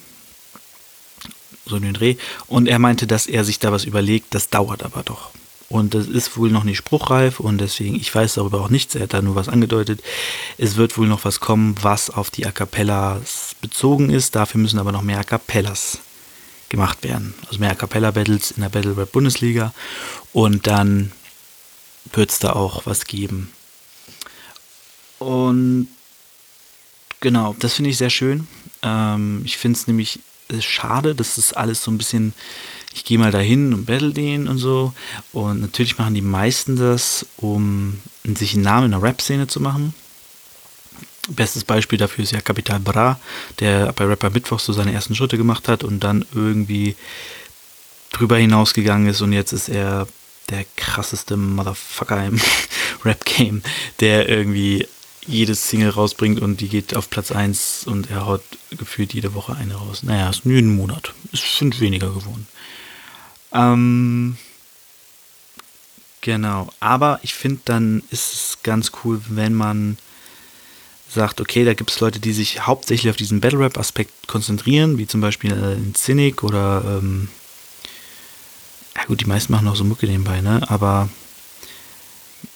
[1.66, 2.16] so in den Dreh,
[2.48, 5.32] und er meinte, dass er sich da was überlegt, das dauert aber doch.
[5.70, 9.04] Und das ist wohl noch nicht spruchreif und deswegen, ich weiß darüber auch nichts, er
[9.04, 10.02] hat da nur was angedeutet.
[10.58, 14.36] Es wird wohl noch was kommen, was auf die A Cappellas bezogen ist.
[14.36, 16.00] Dafür müssen aber noch mehr A Cappellas
[16.70, 17.34] gemacht werden.
[17.48, 19.74] Also mehr A Cappella Battles in der Battle Rap Bundesliga.
[20.32, 21.12] Und dann
[22.14, 23.52] wird es da auch was geben.
[25.20, 25.90] Und
[27.20, 28.48] genau, das finde ich sehr schön.
[28.84, 32.34] Ähm, ich finde es nämlich äh, schade, dass das alles so ein bisschen,
[32.94, 34.94] ich gehe mal dahin und battle den und so.
[35.34, 39.94] Und natürlich machen die meisten das, um sich einen Namen in der Rap-Szene zu machen.
[41.30, 43.20] Bestes Beispiel dafür ist ja Capital Bra,
[43.60, 46.96] der bei Rapper Mittwoch so seine ersten Schritte gemacht hat und dann irgendwie
[48.12, 50.08] drüber hinausgegangen ist und jetzt ist er
[50.50, 52.40] der krasseste Motherfucker im
[53.04, 53.62] Rap-Game,
[54.00, 54.88] der irgendwie
[55.28, 59.56] jedes Single rausbringt und die geht auf Platz 1 und er haut gefühlt jede Woche
[59.56, 60.04] eine raus.
[60.04, 61.14] Naja, ist nur ein Monat.
[61.32, 62.48] Ist fünf weniger geworden.
[63.54, 64.38] Ähm,
[66.22, 66.70] genau.
[66.80, 69.98] Aber ich finde, dann ist es ganz cool, wenn man
[71.10, 75.08] sagt, okay, da gibt es Leute, die sich hauptsächlich auf diesen Battle Rap-Aspekt konzentrieren, wie
[75.08, 77.30] zum Beispiel äh, in Cynic oder ähm,
[78.96, 80.62] ja gut, die meisten machen auch so Mucke nebenbei, ne?
[80.70, 81.08] Aber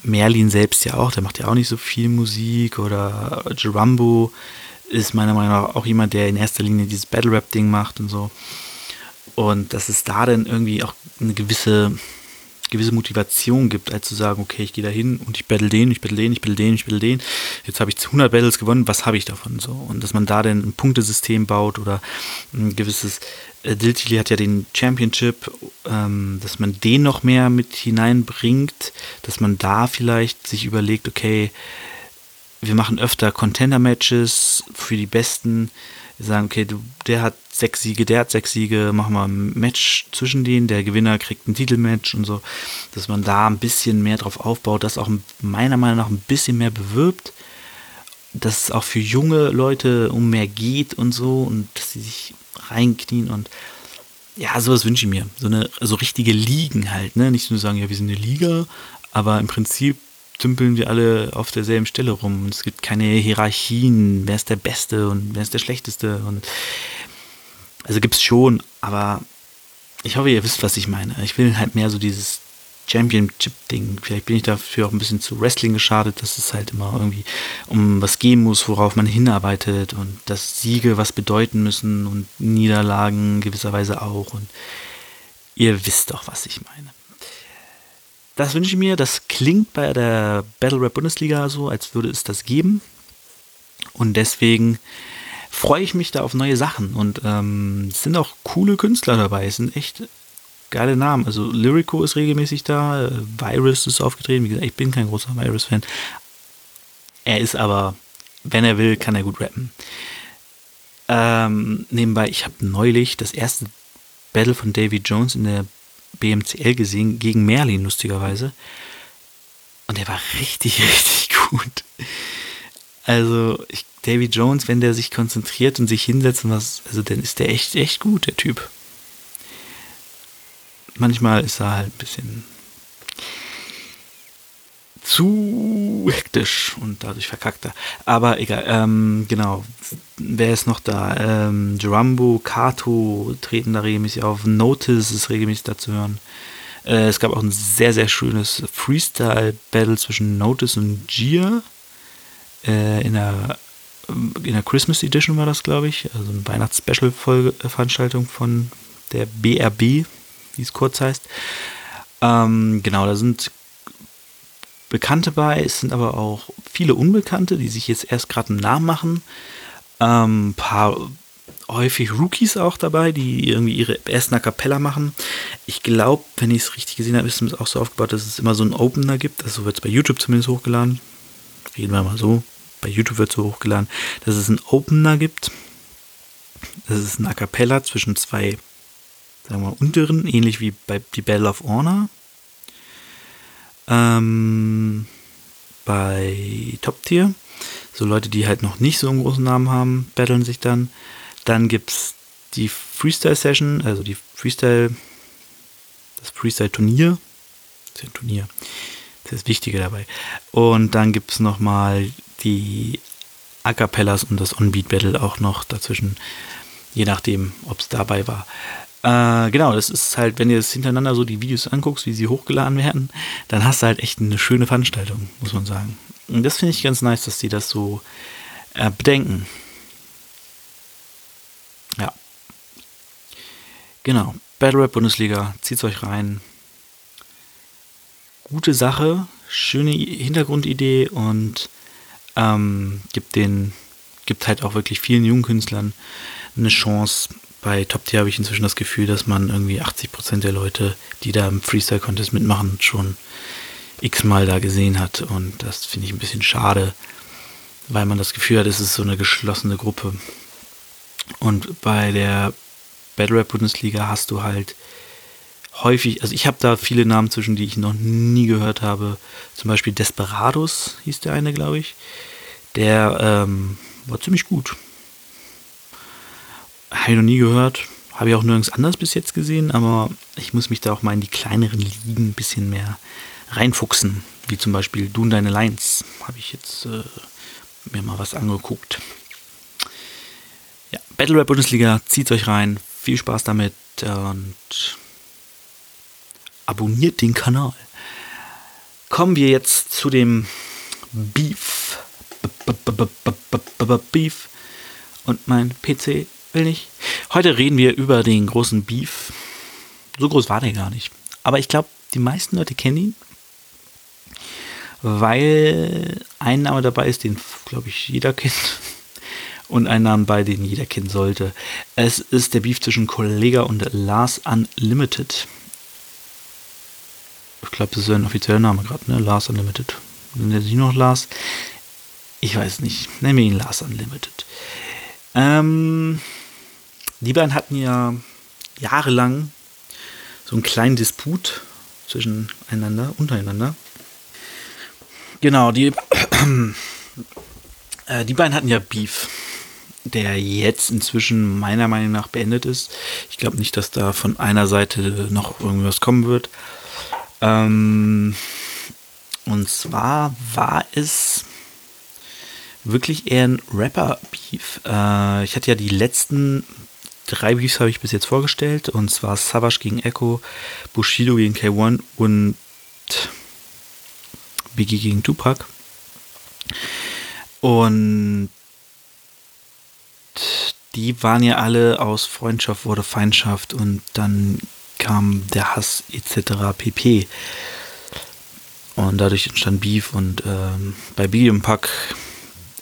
[0.04, 4.32] Merlin selbst ja auch, der macht ja auch nicht so viel Musik oder Gerambo
[4.89, 8.00] ist meiner Meinung nach auch jemand, der in erster Linie dieses Battle Rap Ding macht
[8.00, 8.30] und so.
[9.36, 11.94] Und dass es da dann irgendwie auch eine gewisse
[12.72, 15.91] gewisse Motivation gibt, als zu sagen, okay, ich gehe da hin und ich battle den,
[15.91, 17.22] ich battle den, ich battle den, ich battle den.
[17.65, 19.74] Jetzt habe ich 100 Battles gewonnen, was habe ich davon so?
[19.74, 22.02] Und dass man da dann ein Punktesystem baut oder
[22.54, 23.20] ein gewisses,
[23.63, 25.52] Diltili hat ja den Championship,
[25.86, 31.52] ähm, dass man den noch mehr mit hineinbringt, dass man da vielleicht sich überlegt, okay,
[32.62, 35.71] wir machen öfter Contender-Matches für die Besten,
[36.17, 39.54] wir sagen, okay, du, der hat sechs Siege, der hat sechs Siege, machen wir ein
[39.54, 42.41] Match zwischen denen, der Gewinner kriegt ein Titelmatch und so,
[42.93, 45.10] dass man da ein bisschen mehr drauf aufbaut, das auch
[45.41, 47.34] meiner Meinung nach ein bisschen mehr bewirbt,
[48.34, 52.34] dass es auch für junge Leute um mehr geht und so und dass sie sich
[52.56, 53.50] reinknien und
[54.36, 55.28] ja, sowas wünsche ich mir.
[55.38, 57.32] So eine so richtige Ligen halt, ne?
[57.32, 58.66] Nicht nur sagen, ja, wir sind eine Liga,
[59.12, 59.98] aber im Prinzip
[60.42, 62.48] dümpeln wir alle auf derselben Stelle rum.
[62.50, 66.18] Es gibt keine Hierarchien, wer ist der Beste und wer ist der Schlechteste.
[66.28, 66.48] Und
[67.84, 69.22] also gibt es schon, aber
[70.04, 71.16] ich hoffe, ihr wisst, was ich meine.
[71.24, 72.40] Ich will halt mehr so dieses
[72.88, 74.00] Championship-Ding.
[74.02, 77.24] Vielleicht bin ich dafür auch ein bisschen zu Wrestling geschadet, dass es halt immer irgendwie
[77.67, 83.41] um was gehen muss, worauf man hinarbeitet und dass Siege was bedeuten müssen und Niederlagen
[83.41, 84.34] gewisserweise auch.
[84.34, 84.48] Und
[85.56, 86.89] ihr wisst doch, was ich meine.
[88.36, 88.96] Das wünsche ich mir.
[88.96, 92.82] Das klingt bei der Battle Rap Bundesliga so, als würde es das geben.
[93.94, 94.80] Und deswegen
[95.50, 96.94] freue ich mich da auf neue Sachen.
[96.94, 99.46] Und ähm, es sind auch coole Künstler dabei.
[99.46, 100.04] Es sind echt
[100.72, 101.26] geile Namen.
[101.26, 103.10] Also Lyrico ist regelmäßig da.
[103.38, 104.46] Virus ist aufgetreten.
[104.46, 105.84] Wie gesagt, ich bin kein großer Virus-Fan.
[107.24, 107.96] Er ist aber,
[108.44, 109.72] wenn er will, kann er gut rappen.
[111.08, 113.66] Ähm, nebenbei, ich habe neulich das erste
[114.34, 115.66] Battle von Davy Jones in der
[116.20, 118.54] BMCL gesehen, gegen Merlin, lustigerweise.
[119.88, 121.84] Und der war richtig, richtig gut.
[123.04, 127.22] Also, ich, Davy Jones, wenn der sich konzentriert und sich hinsetzt und was, also dann
[127.22, 128.70] ist der echt, echt gut, der Typ.
[131.02, 132.44] Manchmal ist er halt ein bisschen
[135.02, 137.74] zu hektisch und dadurch verkackt er.
[138.06, 139.66] Aber egal, ähm, genau.
[140.18, 141.48] Wer ist noch da?
[141.48, 144.46] Ähm, Gerambo, Kato treten da regelmäßig auf.
[144.46, 146.20] Notice ist regelmäßig da zu hören.
[146.86, 151.64] Äh, es gab auch ein sehr, sehr schönes Freestyle-Battle zwischen Notice und Gia.
[152.68, 153.58] Äh, in der
[154.08, 156.10] in der Christmas Edition war das, glaube ich.
[156.14, 158.72] Also eine Weihnachts-Special-Veranstaltung von
[159.14, 160.06] der BRB,
[160.62, 161.24] wie es kurz heißt.
[162.21, 163.52] Ähm, genau, da sind
[164.89, 168.86] Bekannte bei, es sind aber auch viele Unbekannte, die sich jetzt erst gerade einen Namen
[168.86, 169.24] machen.
[170.00, 170.97] Ein ähm, paar
[171.67, 175.15] häufig Rookies auch dabei, die irgendwie ihre ersten A Cappella machen.
[175.65, 178.39] Ich glaube, wenn ich es richtig gesehen habe, ist es auch so aufgebaut, dass es
[178.39, 179.43] immer so einen Opener gibt.
[179.43, 181.00] Also wird es bei YouTube zumindest hochgeladen.
[181.78, 182.43] Reden wir mal so.
[182.82, 183.88] Bei YouTube wird es so hochgeladen,
[184.26, 185.52] dass es einen Opener gibt.
[186.88, 188.58] Das ist ein A Cappella zwischen zwei,
[189.52, 192.08] sagen wir unteren, ähnlich wie bei die Battle of Honor.
[193.88, 195.06] Ähm,
[195.84, 197.34] bei Top Tier.
[197.94, 200.90] So Leute, die halt noch nicht so einen großen Namen haben, battlen sich dann.
[201.44, 202.14] Dann gibt es
[202.54, 204.96] die Freestyle-Session, also die Freestyle,
[206.18, 207.18] das Freestyle-Turnier.
[207.94, 208.48] Das ist ein Turnier.
[209.24, 210.06] Das ist das Wichtige dabei.
[210.52, 212.10] Und dann gibt es nochmal
[212.44, 213.02] die
[213.64, 216.16] A Cappellas und das On-Beat-Battle auch noch dazwischen,
[216.94, 218.48] je nachdem, ob es dabei war.
[219.04, 222.28] Äh, genau, das ist halt, wenn du jetzt hintereinander so die Videos anguckst, wie sie
[222.28, 223.10] hochgeladen werden,
[223.48, 225.98] dann hast du halt echt eine schöne Veranstaltung, muss man sagen.
[226.28, 228.02] Und das finde ich ganz nice, dass die das so
[228.76, 229.48] äh, bedenken.
[231.98, 232.14] Ja.
[234.04, 234.36] Genau.
[234.60, 236.40] Battle Rap Bundesliga, zieht's euch rein.
[238.44, 241.70] Gute Sache, schöne Hintergrundidee und
[242.36, 243.74] ähm, gibt den,
[244.26, 245.94] gibt halt auch wirklich vielen jungen Künstlern
[246.56, 247.30] eine Chance,
[247.62, 251.32] bei Top Tier habe ich inzwischen das Gefühl, dass man irgendwie 80% der Leute, die
[251.32, 253.17] da im Freestyle-Contest mitmachen, schon
[254.02, 255.21] x-mal da gesehen hat.
[255.21, 256.93] Und das finde ich ein bisschen schade,
[257.88, 260.13] weil man das Gefühl hat, es ist so eine geschlossene Gruppe.
[261.39, 262.54] Und bei der
[263.15, 264.76] Battle Rap Bundesliga hast du halt
[265.84, 269.17] häufig, also ich habe da viele Namen zwischen, die ich noch nie gehört habe.
[269.56, 271.95] Zum Beispiel Desperados hieß der eine, glaube ich.
[272.76, 274.76] Der ähm, war ziemlich gut.
[276.92, 277.88] Habe ich noch nie gehört.
[278.14, 281.14] Habe ich auch nirgends anders bis jetzt gesehen, aber ich muss mich da auch mal
[281.14, 283.00] in die kleineren Ligen ein bisschen mehr
[283.50, 284.24] reinfuchsen.
[284.48, 286.04] Wie zum Beispiel Du und deine Lines.
[286.24, 287.04] Habe ich jetzt äh,
[287.92, 289.00] mir mal was angeguckt.
[290.92, 292.80] Ja, Battle Rap Bundesliga, zieht euch rein.
[293.02, 293.74] Viel Spaß damit
[294.04, 294.98] und
[296.66, 297.74] abonniert den Kanal.
[299.10, 300.46] Kommen wir jetzt zu dem
[301.12, 301.98] Beef.
[304.12, 304.50] Beef.
[305.26, 306.88] Und mein PC will nicht.
[307.34, 309.32] Heute reden wir über den großen Beef.
[310.20, 311.12] So groß war der gar nicht.
[311.44, 313.16] Aber ich glaube, die meisten Leute kennen ihn,
[315.02, 318.54] weil ein Name dabei ist, den, glaube ich, jeder kennt.
[319.68, 321.54] Und ein Name bei, den jeder kennen sollte.
[321.96, 325.48] Es ist der Beef zwischen Kollega und Lars Unlimited.
[327.64, 329.20] Ich glaube, das ist ein offizieller Name gerade, ne?
[329.20, 329.96] Lars Unlimited.
[330.36, 331.30] Nennt er sich noch Lars?
[332.42, 333.22] Ich weiß nicht.
[333.22, 334.46] Nennen wir ihn Lars Unlimited.
[335.36, 336.20] Ähm,
[337.22, 338.14] die beiden hatten ja
[338.80, 339.52] jahrelang
[340.46, 341.62] so einen kleinen Disput
[342.08, 343.76] zwischen einander, untereinander.
[345.40, 345.88] Genau, die,
[348.08, 349.30] äh, die beiden hatten ja Beef,
[350.04, 352.92] der jetzt inzwischen meiner Meinung nach beendet ist.
[353.30, 356.50] Ich glaube nicht, dass da von einer Seite noch irgendwas kommen wird.
[357.40, 358.36] Ähm,
[359.46, 361.46] und zwar war es
[362.84, 364.82] wirklich eher ein Rapper-Beef.
[364.86, 366.66] Äh, ich hatte ja die letzten
[367.28, 368.90] drei Beefs habe ich bis jetzt vorgestellt.
[368.90, 370.42] Und zwar Savage gegen Echo,
[370.94, 372.56] Bushido gegen K1 und
[374.76, 375.66] Biggie gegen Tupac.
[377.62, 378.50] Und
[380.96, 384.60] die waren ja alle aus Freundschaft wurde Feindschaft und dann
[384.98, 386.78] kam der Hass etc.
[386.78, 387.28] pp.
[388.96, 391.90] Und dadurch entstand Beef und ähm, bei Biggie und Pack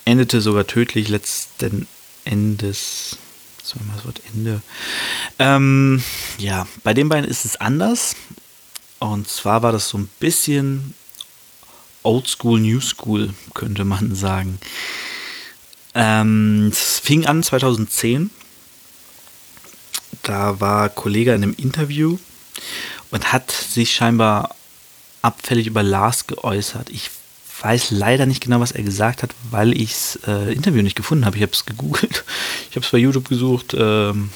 [0.05, 1.87] endete sogar tödlich letzten
[2.25, 3.17] Endes
[3.69, 4.61] zweimal das Wort Ende.
[5.37, 6.03] Ähm,
[6.37, 8.15] ja, bei den beiden ist es anders.
[8.99, 10.93] Und zwar war das so ein bisschen
[12.03, 14.59] Old School, New School, könnte man sagen.
[15.93, 18.29] Ähm, es fing an 2010.
[20.23, 22.17] Da war Kollege in einem Interview
[23.11, 24.55] und hat sich scheinbar
[25.21, 26.89] abfällig über Lars geäußert.
[26.89, 27.09] Ich
[27.61, 31.25] weiß leider nicht genau, was er gesagt hat, weil ich das äh, Interview nicht gefunden
[31.25, 31.37] habe.
[31.37, 32.23] Ich habe es gegoogelt,
[32.69, 33.75] ich habe es bei YouTube gesucht.
[33.77, 34.29] Ähm,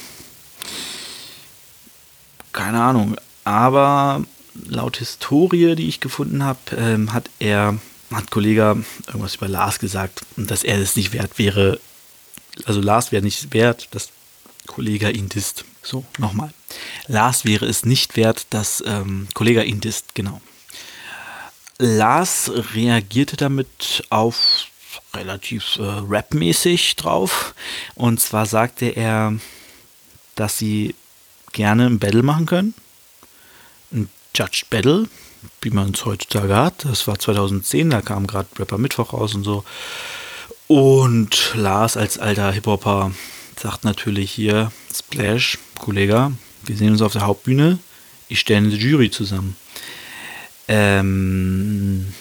[2.51, 3.15] keine Ahnung.
[3.43, 4.23] Aber
[4.67, 7.77] laut Historie, die ich gefunden habe, ähm, hat er,
[8.11, 11.79] hat Kollege irgendwas über Lars gesagt, dass er es nicht wert wäre.
[12.65, 14.09] Also Lars wäre nicht wert, dass
[14.67, 15.65] Kollege ihn disst.
[15.81, 16.53] So, nochmal.
[17.07, 20.41] Lars wäre es nicht wert, dass ähm, Kollege ihn disst, genau.
[21.77, 24.67] Lars reagierte damit auf
[25.13, 27.53] relativ äh, rapmäßig drauf.
[27.95, 29.33] Und zwar sagte er,
[30.35, 30.95] dass sie
[31.51, 32.73] gerne ein Battle machen können.
[33.91, 35.07] Ein Judged Battle,
[35.61, 36.85] wie man es heutzutage hat.
[36.85, 39.63] Das war 2010, da kam gerade Rapper Mittwoch raus und so.
[40.67, 43.11] Und Lars als alter Hip-Hopper
[43.59, 46.31] sagt natürlich hier Splash, Kollege,
[46.65, 47.77] wir sehen uns auf der Hauptbühne,
[48.29, 49.55] ich stelle eine Jury zusammen.
[50.67, 52.13] Ähm,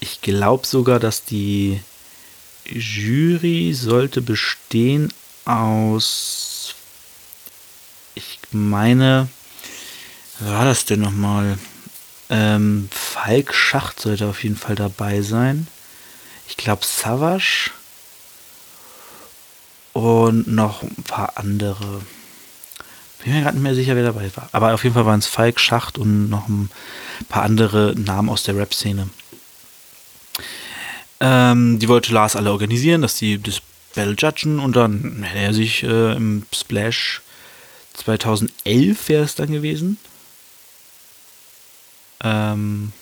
[0.00, 1.80] ich glaube sogar, dass die
[2.64, 5.12] Jury sollte bestehen
[5.44, 6.74] aus,
[8.14, 9.28] ich meine,
[10.40, 11.58] wer war das denn nochmal?
[12.28, 15.68] Ähm, Falk Schacht sollte auf jeden Fall dabei sein.
[16.48, 17.70] Ich glaube Savage
[19.92, 22.02] und noch ein paar andere.
[23.22, 24.48] Bin mir gerade nicht mehr sicher, wer dabei war.
[24.52, 26.70] Aber auf jeden Fall waren es Falk Schacht und noch ein
[27.28, 29.08] paar andere Namen aus der Rap-Szene.
[31.20, 33.62] Ähm, die wollte Lars alle organisieren, dass die das
[33.94, 37.22] Battle judgen und dann hätte er sich äh, im Splash
[37.94, 39.98] 2011 wäre es dann gewesen.
[42.22, 42.92] Ähm,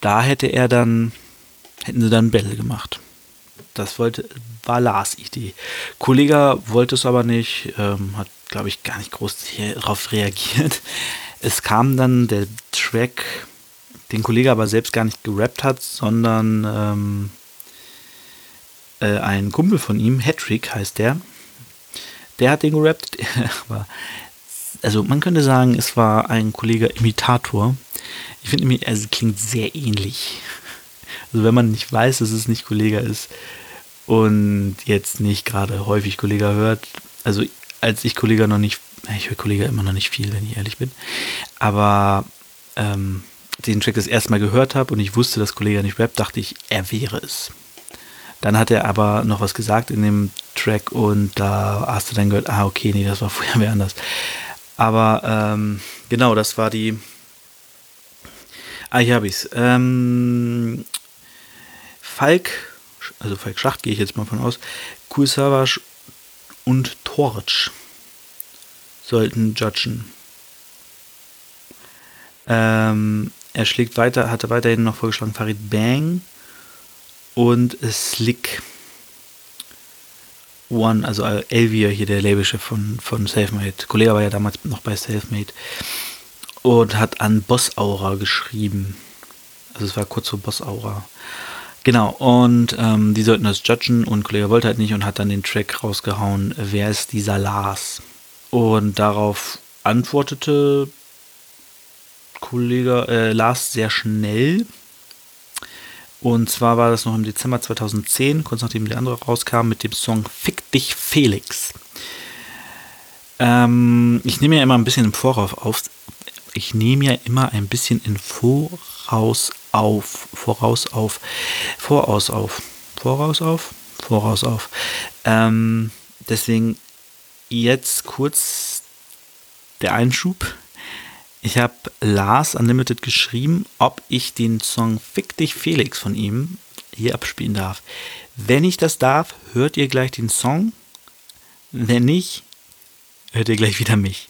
[0.00, 1.12] da hätte er dann,
[1.84, 3.00] hätten sie dann Battle gemacht.
[3.76, 4.28] Das wollte,
[4.64, 5.54] war Lars Idee.
[5.98, 9.36] Kollege wollte es aber nicht, ähm, hat, glaube ich, gar nicht groß
[9.74, 10.80] darauf reagiert.
[11.40, 13.22] Es kam dann der Track
[14.12, 17.30] den Kollege aber selbst gar nicht gerappt hat, sondern ähm,
[19.00, 21.20] äh, ein Kumpel von ihm, Hattrick heißt der,
[22.38, 23.16] der hat den gerappt.
[24.82, 27.76] also man könnte sagen, es war ein Kollege Imitator.
[28.42, 30.38] Ich finde, also es klingt sehr ähnlich.
[31.32, 33.28] Also wenn man nicht weiß, dass es nicht Kollege ist
[34.06, 36.86] und jetzt nicht gerade häufig Kollege hört,
[37.24, 37.42] also
[37.80, 38.80] als ich Kollege noch nicht,
[39.16, 40.90] ich höre Kollege immer noch nicht viel, wenn ich ehrlich bin,
[41.58, 42.24] aber
[42.76, 43.22] ähm,
[43.58, 46.40] den Track das erste Mal gehört habe und ich wusste, dass Kollege nicht rappt, dachte
[46.40, 47.50] ich, er wäre es.
[48.40, 52.28] Dann hat er aber noch was gesagt in dem Track und da hast du dann
[52.28, 53.94] gehört, ah, okay, nee, das war vorher wer anders.
[54.76, 56.98] Aber ähm, genau, das war die.
[58.90, 59.50] Ah, hier habe ich es.
[59.54, 60.84] Ähm,
[62.00, 62.50] Falk,
[63.18, 64.58] also Falk Schacht gehe ich jetzt mal von aus,
[65.24, 65.80] Savage
[66.64, 67.70] und Torch
[69.04, 70.04] sollten judgen.
[72.46, 76.20] Ähm, er schlägt weiter, hatte weiterhin noch vorgeschlagen Farid Bang
[77.34, 78.62] und Slick
[80.68, 83.72] One, also Elvia hier, der Labelchef von, von Selfmade.
[83.86, 85.52] Kollege war ja damals noch bei Selfmade
[86.62, 88.96] und hat an Boss Aura geschrieben.
[89.74, 91.08] Also es war kurz vor Boss Aura.
[91.86, 95.28] Genau, und ähm, die sollten das judgen und Kollege wollte halt nicht und hat dann
[95.28, 98.02] den Track rausgehauen, wer ist dieser Lars?
[98.50, 100.88] Und darauf antwortete
[102.40, 104.66] Kollege äh, Lars sehr schnell.
[106.20, 109.92] Und zwar war das noch im Dezember 2010, kurz nachdem der andere rauskam, mit dem
[109.92, 111.72] Song Fick dich Felix.
[113.38, 115.82] Ähm, ich nehme ja immer ein bisschen im Voraus auf.
[116.52, 120.28] Ich nehme ja immer ein bisschen in Voraus auf.
[120.34, 121.20] Voraus auf.
[121.78, 122.62] Voraus auf.
[123.00, 123.74] Voraus auf.
[124.00, 124.68] Voraus auf.
[125.24, 125.90] Ähm,
[126.28, 126.78] deswegen
[127.48, 128.82] jetzt kurz
[129.80, 130.54] der Einschub.
[131.42, 136.58] Ich habe Lars Unlimited geschrieben, ob ich den Song Fick dich Felix von ihm
[136.94, 137.82] hier abspielen darf.
[138.36, 140.72] Wenn ich das darf, hört ihr gleich den Song.
[141.72, 142.42] Wenn nicht,
[143.32, 144.28] hört ihr gleich wieder mich.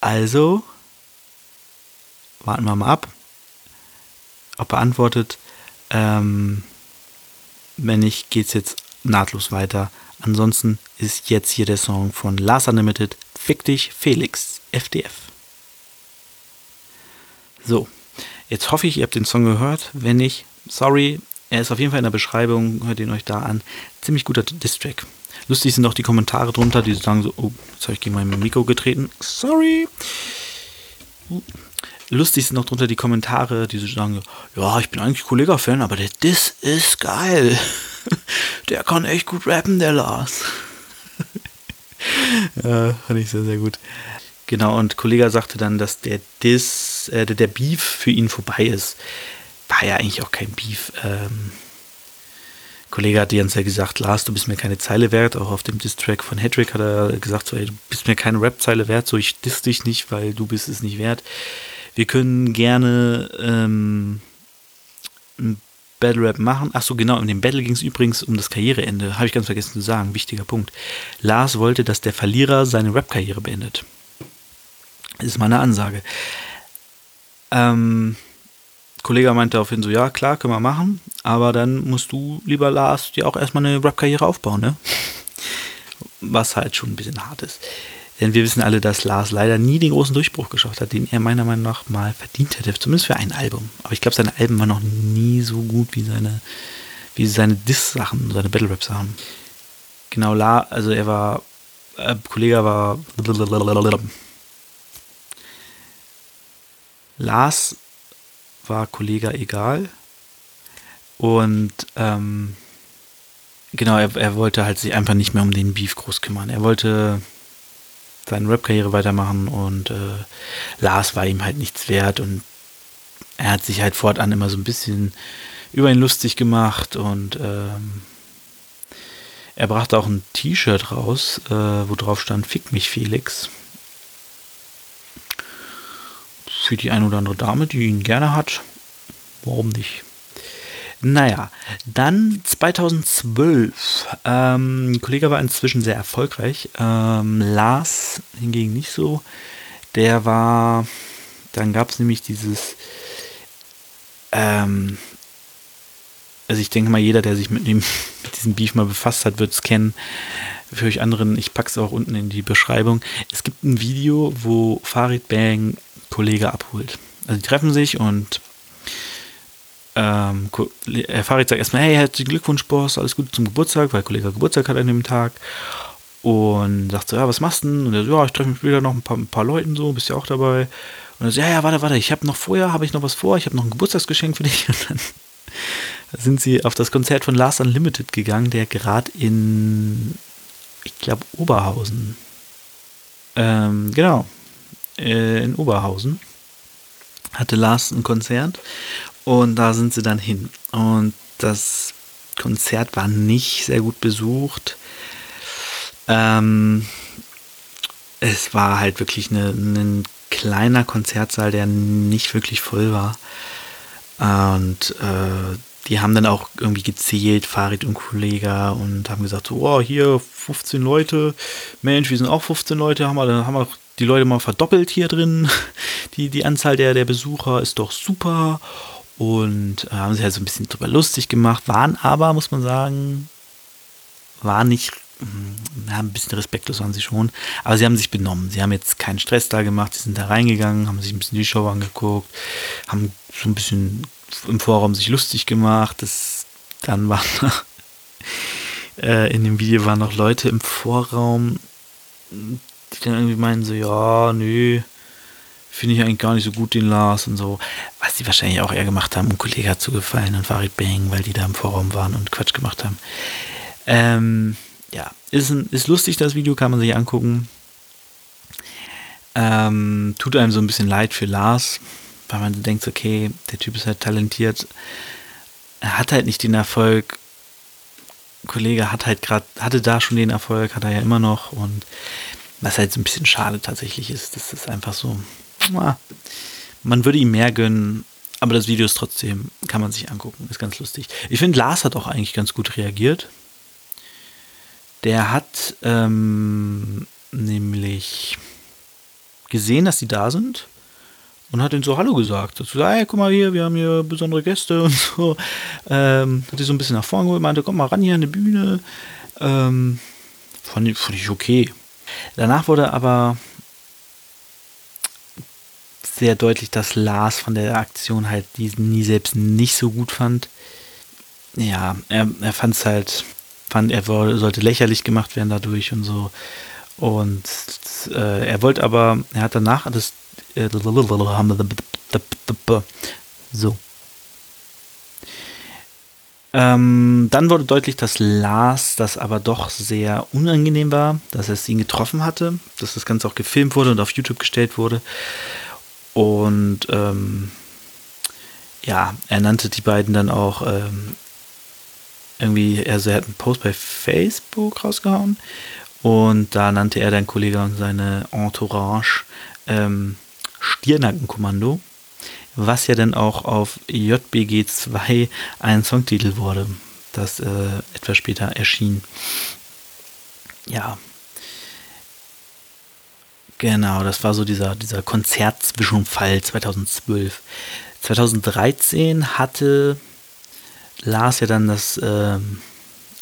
[0.00, 0.62] Also,
[2.40, 3.08] warten wir mal ab,
[4.58, 5.38] ob er antwortet.
[5.90, 6.62] Ähm,
[7.76, 9.90] wenn nicht, geht es jetzt nahtlos weiter.
[10.20, 15.12] Ansonsten ist jetzt hier der Song von Lars Unlimited, Fick dich Felix, FDF.
[17.64, 17.88] So,
[18.48, 19.90] jetzt hoffe ich, ihr habt den Song gehört.
[19.92, 23.38] Wenn nicht, sorry, er ist auf jeden Fall in der Beschreibung, hört ihn euch da
[23.40, 23.62] an.
[24.00, 25.06] Ziemlich guter Distrack.
[25.46, 28.28] Lustig sind auch die Kommentare drunter, die sagen so, oh, jetzt habe ich gegen mein
[28.28, 29.10] Mikro getreten.
[29.20, 29.88] Sorry.
[32.10, 34.20] Lustig sind auch drunter die Kommentare, die so sagen,
[34.56, 37.58] ja, ich bin eigentlich Kollega-Fan, aber der Diss ist geil.
[38.70, 40.44] Der kann echt gut rappen, der Lars.
[42.62, 43.78] ja, fand ich sehr, sehr gut.
[44.46, 48.96] Genau, und Kollege sagte dann, dass der Dis, äh, der Beef für ihn vorbei ist.
[49.68, 50.92] War ja eigentlich auch kein Beef.
[51.04, 51.52] Ähm,
[52.90, 55.36] Kollege hat die ganze Zeit gesagt, Lars, du bist mir keine Zeile wert.
[55.36, 58.40] Auch auf dem Diss-Track von Hedrick hat er gesagt, so, ey, du bist mir keine
[58.40, 61.22] Rap-Zeile wert, so ich diss dich nicht, weil du bist es nicht wert.
[61.98, 64.20] Wir können gerne ähm,
[65.36, 65.60] ein
[65.98, 66.72] Battle Rap machen.
[66.72, 69.16] Achso, genau, in dem Battle ging es übrigens um das Karriereende.
[69.16, 70.14] Habe ich ganz vergessen zu sagen.
[70.14, 70.70] Wichtiger Punkt.
[71.22, 73.84] Lars wollte, dass der Verlierer seine Rap-Karriere beendet.
[75.16, 76.02] Das ist meine Ansage.
[77.50, 78.14] Ähm,
[79.02, 83.10] Kollege meinte daraufhin so, ja klar, können wir machen, aber dann musst du, lieber Lars,
[83.10, 84.76] dir auch erstmal eine Rap-Karriere aufbauen, ne?
[86.20, 87.58] Was halt schon ein bisschen hart ist.
[88.20, 91.20] Denn wir wissen alle, dass Lars leider nie den großen Durchbruch geschafft hat, den er
[91.20, 92.74] meiner Meinung nach mal verdient hätte.
[92.74, 93.70] Zumindest für ein Album.
[93.84, 96.40] Aber ich glaube, seine Alben waren noch nie so gut wie seine,
[97.14, 99.14] wie seine Diss-Sachen, seine Battle-Rap-Sachen.
[100.10, 101.42] genau, La, also er war,
[101.96, 102.98] äh, Kollege war,
[107.18, 107.76] Lars
[108.66, 109.88] war Kollege egal.
[111.18, 112.56] Und ähm,
[113.72, 116.50] genau, er, er wollte halt sich einfach nicht mehr um den Beef groß kümmern.
[116.50, 117.20] Er wollte
[118.28, 119.94] seine Rap-Karriere weitermachen und äh,
[120.80, 122.42] Lars war ihm halt nichts wert und
[123.36, 125.12] er hat sich halt fortan immer so ein bisschen
[125.72, 128.02] über ihn lustig gemacht und ähm,
[129.54, 133.48] er brachte auch ein T-Shirt raus, äh, wo drauf stand Fick mich Felix.
[136.46, 138.60] Für die eine oder andere Dame, die ihn gerne hat,
[139.42, 140.04] warum nicht?
[141.00, 141.50] Naja,
[141.86, 144.06] dann 2012.
[144.24, 146.70] Ähm, ein Kollege war inzwischen sehr erfolgreich.
[146.78, 149.22] Ähm, Lars hingegen nicht so.
[149.94, 150.86] Der war,
[151.52, 152.76] dann gab es nämlich dieses,
[154.32, 154.98] ähm,
[156.48, 157.78] also ich denke mal, jeder, der sich mit, dem,
[158.24, 159.94] mit diesem Beef mal befasst hat, wird es kennen.
[160.72, 163.00] Für euch anderen, ich packe es auch unten in die Beschreibung.
[163.32, 165.76] Es gibt ein Video, wo Farid Bang
[166.10, 166.98] Kollege abholt.
[167.26, 168.40] Also die treffen sich und
[169.98, 170.48] ähm,
[171.24, 174.76] Farid sagt erstmal, hey, herzlichen Glückwunsch, Boss, alles Gute zum Geburtstag, weil Kollege Geburtstag hat
[174.76, 175.32] an dem Tag.
[176.22, 177.86] Und sagt so, ja, was machst du denn?
[177.86, 179.92] Und er so, ja, ich treffe mich wieder noch ein paar, ein paar Leuten so,
[179.92, 180.68] bist ja auch dabei.
[181.18, 183.14] Und er so, ja, ja, warte, warte, ich habe noch vorher, habe ich noch was
[183.14, 184.68] vor, ich habe noch ein Geburtstagsgeschenk für dich.
[184.78, 185.00] Und dann
[186.16, 190.14] sind sie auf das Konzert von Last Unlimited gegangen, der gerade in,
[190.84, 192.16] ich glaube, Oberhausen.
[193.34, 194.26] Ähm, genau,
[194.96, 196.20] äh, in Oberhausen
[197.32, 198.58] hatte Lars ein Konzert
[199.28, 200.48] und da sind sie dann hin.
[200.70, 201.92] Und das
[202.40, 204.78] Konzert war nicht sehr gut besucht.
[206.06, 206.86] Ähm,
[208.20, 213.18] es war halt wirklich eine, ein kleiner Konzertsaal, der nicht wirklich voll war.
[214.16, 215.58] Und äh,
[215.88, 220.18] die haben dann auch irgendwie gezählt, Farid und Kollege, und haben gesagt, so, oh, hier
[220.20, 221.34] 15 Leute,
[221.82, 223.68] Mensch, wir sind auch 15 Leute, haben wir, dann haben wir
[223.98, 225.50] die Leute mal verdoppelt hier drin.
[226.16, 228.60] Die, die Anzahl der, der Besucher ist doch super
[229.18, 232.62] und äh, haben sich halt so ein bisschen drüber lustig gemacht, waren aber, muss man
[232.62, 233.28] sagen,
[234.42, 234.92] waren nicht,
[235.86, 237.30] na, hm, ein bisschen respektlos waren sie schon,
[237.64, 238.50] aber sie haben sich benommen.
[238.50, 241.38] Sie haben jetzt keinen Stress da gemacht, sie sind da reingegangen, haben sich ein bisschen
[241.38, 242.28] die Show angeguckt,
[242.86, 244.02] haben so ein bisschen
[244.46, 246.02] im Vorraum sich lustig gemacht.
[246.02, 246.46] Das,
[246.82, 247.24] dann waren
[249.02, 251.58] äh, in dem Video waren noch Leute im Vorraum,
[252.30, 254.80] die dann irgendwie meinen so, ja, nö,
[255.78, 257.58] finde ich eigentlich gar nicht so gut, den Lars und so.
[258.00, 261.22] Was die wahrscheinlich auch eher gemacht haben, um Kollege zu gefallen und Farid Bang, weil
[261.22, 262.98] die da im Vorraum waren und Quatsch gemacht haben.
[263.86, 264.56] Ähm,
[264.92, 267.48] ja, ist, ein, ist lustig, das Video, kann man sich angucken.
[269.34, 271.78] Ähm, tut einem so ein bisschen leid für Lars,
[272.28, 274.66] weil man denkt, okay, der Typ ist halt talentiert.
[275.80, 277.18] Er hat halt nicht den Erfolg.
[278.46, 281.84] Kollege hat halt gerade, hatte da schon den Erfolg, hat er ja immer noch und
[282.60, 285.16] was halt so ein bisschen schade tatsächlich ist, das ist einfach so,
[286.82, 288.04] man würde ihm mehr gönnen,
[288.40, 291.08] aber das Video ist trotzdem, kann man sich angucken, ist ganz lustig.
[291.28, 293.28] Ich finde, Lars hat auch eigentlich ganz gut reagiert.
[295.04, 298.38] Der hat ähm, nämlich
[299.48, 300.66] gesehen, dass sie da sind
[301.50, 302.60] und hat ihnen so Hallo gesagt.
[302.60, 305.36] Dazu, hey, guck mal hier, wir haben hier besondere Gäste und so.
[305.88, 308.20] Ähm, hat sie so ein bisschen nach vorne geholt, meinte, komm mal ran hier an
[308.20, 308.80] die Bühne.
[309.40, 309.98] Ähm,
[310.62, 311.72] fand, fand ich okay.
[312.36, 313.36] Danach wurde aber
[316.18, 320.48] sehr deutlich, dass Lars von der Aktion halt diesen nie selbst nicht so gut fand.
[321.56, 323.24] Ja, er, er fand es halt,
[323.68, 326.30] fand, er sollte lächerlich gemacht werden dadurch und so.
[326.96, 327.44] Und
[328.10, 330.12] äh, er wollte aber, er hat danach das
[330.54, 330.68] äh,
[333.52, 333.76] so.
[336.52, 341.78] Ähm, dann wurde deutlich, dass Lars das aber doch sehr unangenehm war, dass es ihn
[341.78, 345.02] getroffen hatte, dass das Ganze auch gefilmt wurde und auf YouTube gestellt wurde.
[346.18, 347.52] Und ähm,
[348.82, 351.14] ja, er nannte die beiden dann auch ähm,
[352.40, 355.36] irgendwie, also er hat einen Post bei Facebook rausgehauen
[356.02, 359.26] und da nannte er dann Kollege und seine Entourage
[359.68, 360.16] ähm,
[360.58, 361.78] Stiernackenkommando,
[362.56, 365.28] was ja dann auch auf JBG 2
[365.60, 366.66] ein Songtitel wurde,
[367.12, 367.46] das äh,
[367.94, 369.04] etwas später erschien.
[370.66, 370.98] Ja,
[373.58, 377.42] Genau, das war so dieser, dieser Konzertzwischenfall 2012.
[378.02, 379.96] 2013 hatte
[381.02, 382.38] Lars ja dann das äh,